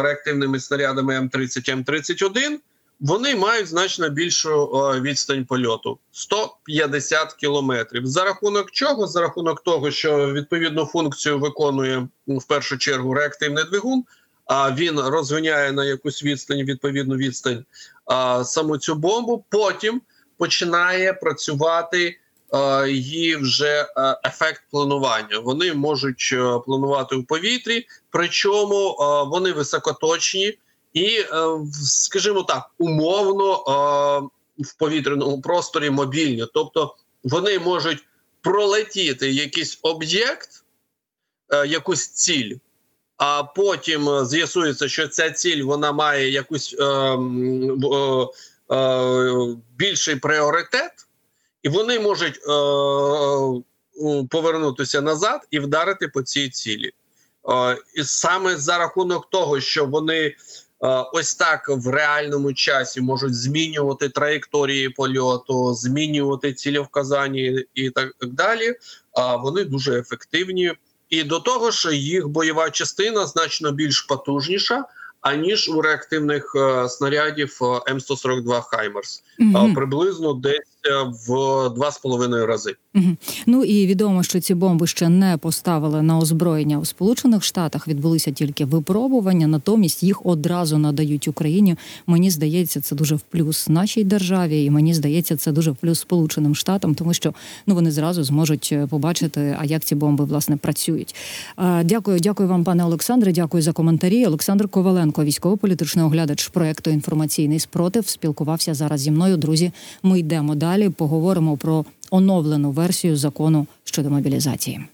реактивними 0.03 0.59
снарядами 0.59 1.19
М30 1.19 1.83
М31, 1.83 2.57
вони 2.99 3.35
мають 3.35 3.67
значно 3.67 4.09
більшу 4.09 4.65
відстань 5.01 5.45
польоту 5.45 5.99
150 6.11 7.33
кілометрів. 7.33 8.05
За 8.05 8.23
рахунок 8.23 8.71
чого? 8.71 9.07
За 9.07 9.21
рахунок 9.21 9.63
того, 9.63 9.91
що 9.91 10.33
відповідну 10.33 10.85
функцію 10.85 11.39
виконує 11.39 12.07
в 12.27 12.43
першу 12.47 12.77
чергу 12.77 13.13
реактивний 13.13 13.63
двигун. 13.63 14.03
А 14.45 14.71
він 14.71 14.99
розганяє 14.99 15.71
на 15.71 15.85
якусь 15.85 16.23
відстань, 16.23 16.63
відповідну 16.63 17.15
відстань 17.15 17.65
а, 18.05 18.43
саму 18.43 18.77
цю 18.77 18.95
бомбу. 18.95 19.45
Потім 19.49 20.01
починає 20.37 21.13
працювати 21.13 22.19
Е, 22.53 22.89
її 22.89 23.35
вже 23.35 23.81
е, 23.81 23.87
ефект 24.25 24.61
планування. 24.71 25.39
Вони 25.39 25.73
можуть 25.73 26.29
е, 26.33 26.59
планувати 26.65 27.15
у 27.15 27.23
повітрі, 27.23 27.87
причому 28.09 28.95
вони 29.31 29.51
високоточні 29.51 30.57
і, 30.93 31.25
скажімо 31.83 32.43
так, 32.43 32.69
умовно 32.77 33.53
в 34.59 34.73
повітряному 34.77 35.41
просторі 35.41 35.89
мобільні, 35.89 36.45
тобто 36.53 36.95
вони 37.23 37.59
можуть 37.59 38.05
пролетіти 38.41 39.31
якийсь 39.31 39.79
об'єкт, 39.81 40.49
якусь 41.65 42.07
ціль. 42.07 42.55
А 43.17 43.43
потім 43.43 44.25
з'ясується, 44.25 44.87
що 44.87 45.07
ця 45.07 45.31
ціль 45.31 45.63
вона 45.63 45.91
має 45.91 46.29
якусь 46.29 46.75
е, 46.79 46.83
е, 46.83 48.27
е, 48.75 49.55
більший 49.77 50.15
пріоритет, 50.15 51.06
і 51.67 51.69
вони 51.69 51.99
можуть 51.99 52.39
е, 52.47 52.51
е, 52.51 54.27
повернутися 54.29 55.01
назад 55.01 55.47
і 55.51 55.59
вдарити 55.59 56.07
по 56.07 56.21
цій 56.21 56.49
цілі. 56.49 56.91
Е, 57.49 57.77
і 57.95 58.03
саме 58.03 58.57
за 58.57 58.77
рахунок 58.77 59.29
того, 59.29 59.59
що 59.59 59.85
вони 59.85 60.19
е, 60.19 60.35
ось 61.13 61.35
так 61.35 61.69
в 61.69 61.87
реальному 61.89 62.53
часі 62.53 63.01
можуть 63.01 63.35
змінювати 63.35 64.09
траєкторії 64.09 64.89
польоту, 64.89 65.73
змінювати 65.73 66.53
цілі 66.53 66.79
вказання 66.79 67.63
і 67.73 67.89
так 67.89 68.13
далі. 68.21 68.75
А 69.13 69.35
е, 69.35 69.37
вони 69.37 69.63
дуже 69.63 69.99
ефективні. 69.99 70.73
І 71.09 71.23
до 71.23 71.39
того 71.39 71.71
ж, 71.71 71.95
їх 71.95 72.27
бойова 72.27 72.69
частина 72.69 73.25
значно 73.25 73.71
більш 73.71 74.01
потужніша 74.01 74.85
аніж 75.21 75.69
у 75.69 75.81
реактивних 75.81 76.55
е, 76.55 76.89
снарядів 76.89 77.57
е, 77.61 77.65
М142 77.65 78.61
Хаймерс, 78.61 79.23
угу. 79.39 79.73
приблизно 79.75 80.33
десь 80.33 80.76
е, 80.87 81.11
в 81.27 81.69
два 81.75 81.91
з 81.91 81.97
половиною 81.97 82.45
рази. 82.45 82.75
Угу. 82.95 83.15
Ну 83.45 83.63
і 83.63 83.87
відомо, 83.87 84.23
що 84.23 84.39
ці 84.39 84.53
бомби 84.53 84.87
ще 84.87 85.09
не 85.09 85.37
поставили 85.37 86.01
на 86.01 86.17
озброєння 86.17 86.79
у 86.79 86.85
Сполучених 86.85 87.43
Штатах. 87.43 87.87
Відбулися 87.87 88.31
тільки 88.31 88.65
випробування, 88.65 89.47
натомість 89.47 90.03
їх 90.03 90.25
одразу 90.25 90.77
надають 90.77 91.27
Україні. 91.27 91.75
Мені 92.07 92.29
здається, 92.29 92.81
це 92.81 92.95
дуже 92.95 93.15
в 93.15 93.21
плюс 93.21 93.67
нашій 93.67 94.03
державі, 94.03 94.63
і 94.63 94.69
мені 94.69 94.93
здається, 94.93 95.37
це 95.37 95.51
дуже 95.51 95.71
в 95.71 95.75
плюс 95.75 95.99
Сполученим 95.99 96.55
Штатам, 96.55 96.95
тому 96.95 97.13
що 97.13 97.33
ну 97.67 97.75
вони 97.75 97.91
зразу 97.91 98.23
зможуть 98.23 98.75
побачити, 98.89 99.57
а 99.59 99.65
як 99.65 99.83
ці 99.83 99.95
бомби 99.95 100.25
власне 100.25 100.57
працюють. 100.57 101.15
Дякую, 101.83 102.19
дякую 102.19 102.49
вам, 102.49 102.63
пане 102.63 102.85
Олександре. 102.85 103.31
Дякую 103.31 103.63
за 103.63 103.71
коментарі. 103.71 104.25
Олександр 104.25 104.67
Коваленко. 104.67 105.23
Військово-політичний 105.23 106.05
оглядач 106.05 106.47
проекту 106.47 106.89
інформаційний 106.89 107.59
спротив, 107.59 108.07
спілкувався 108.07 108.73
зараз 108.73 109.01
зі 109.01 109.11
мною. 109.11 109.37
Друзі, 109.37 109.71
ми 110.03 110.19
йдемо 110.19 110.55
далі. 110.77 110.89
Поговоримо 110.89 111.57
про 111.57 111.85
оновлену 112.11 112.71
версію 112.71 113.17
закону 113.17 113.67
щодо 113.83 114.09
мобілізації. 114.09 114.87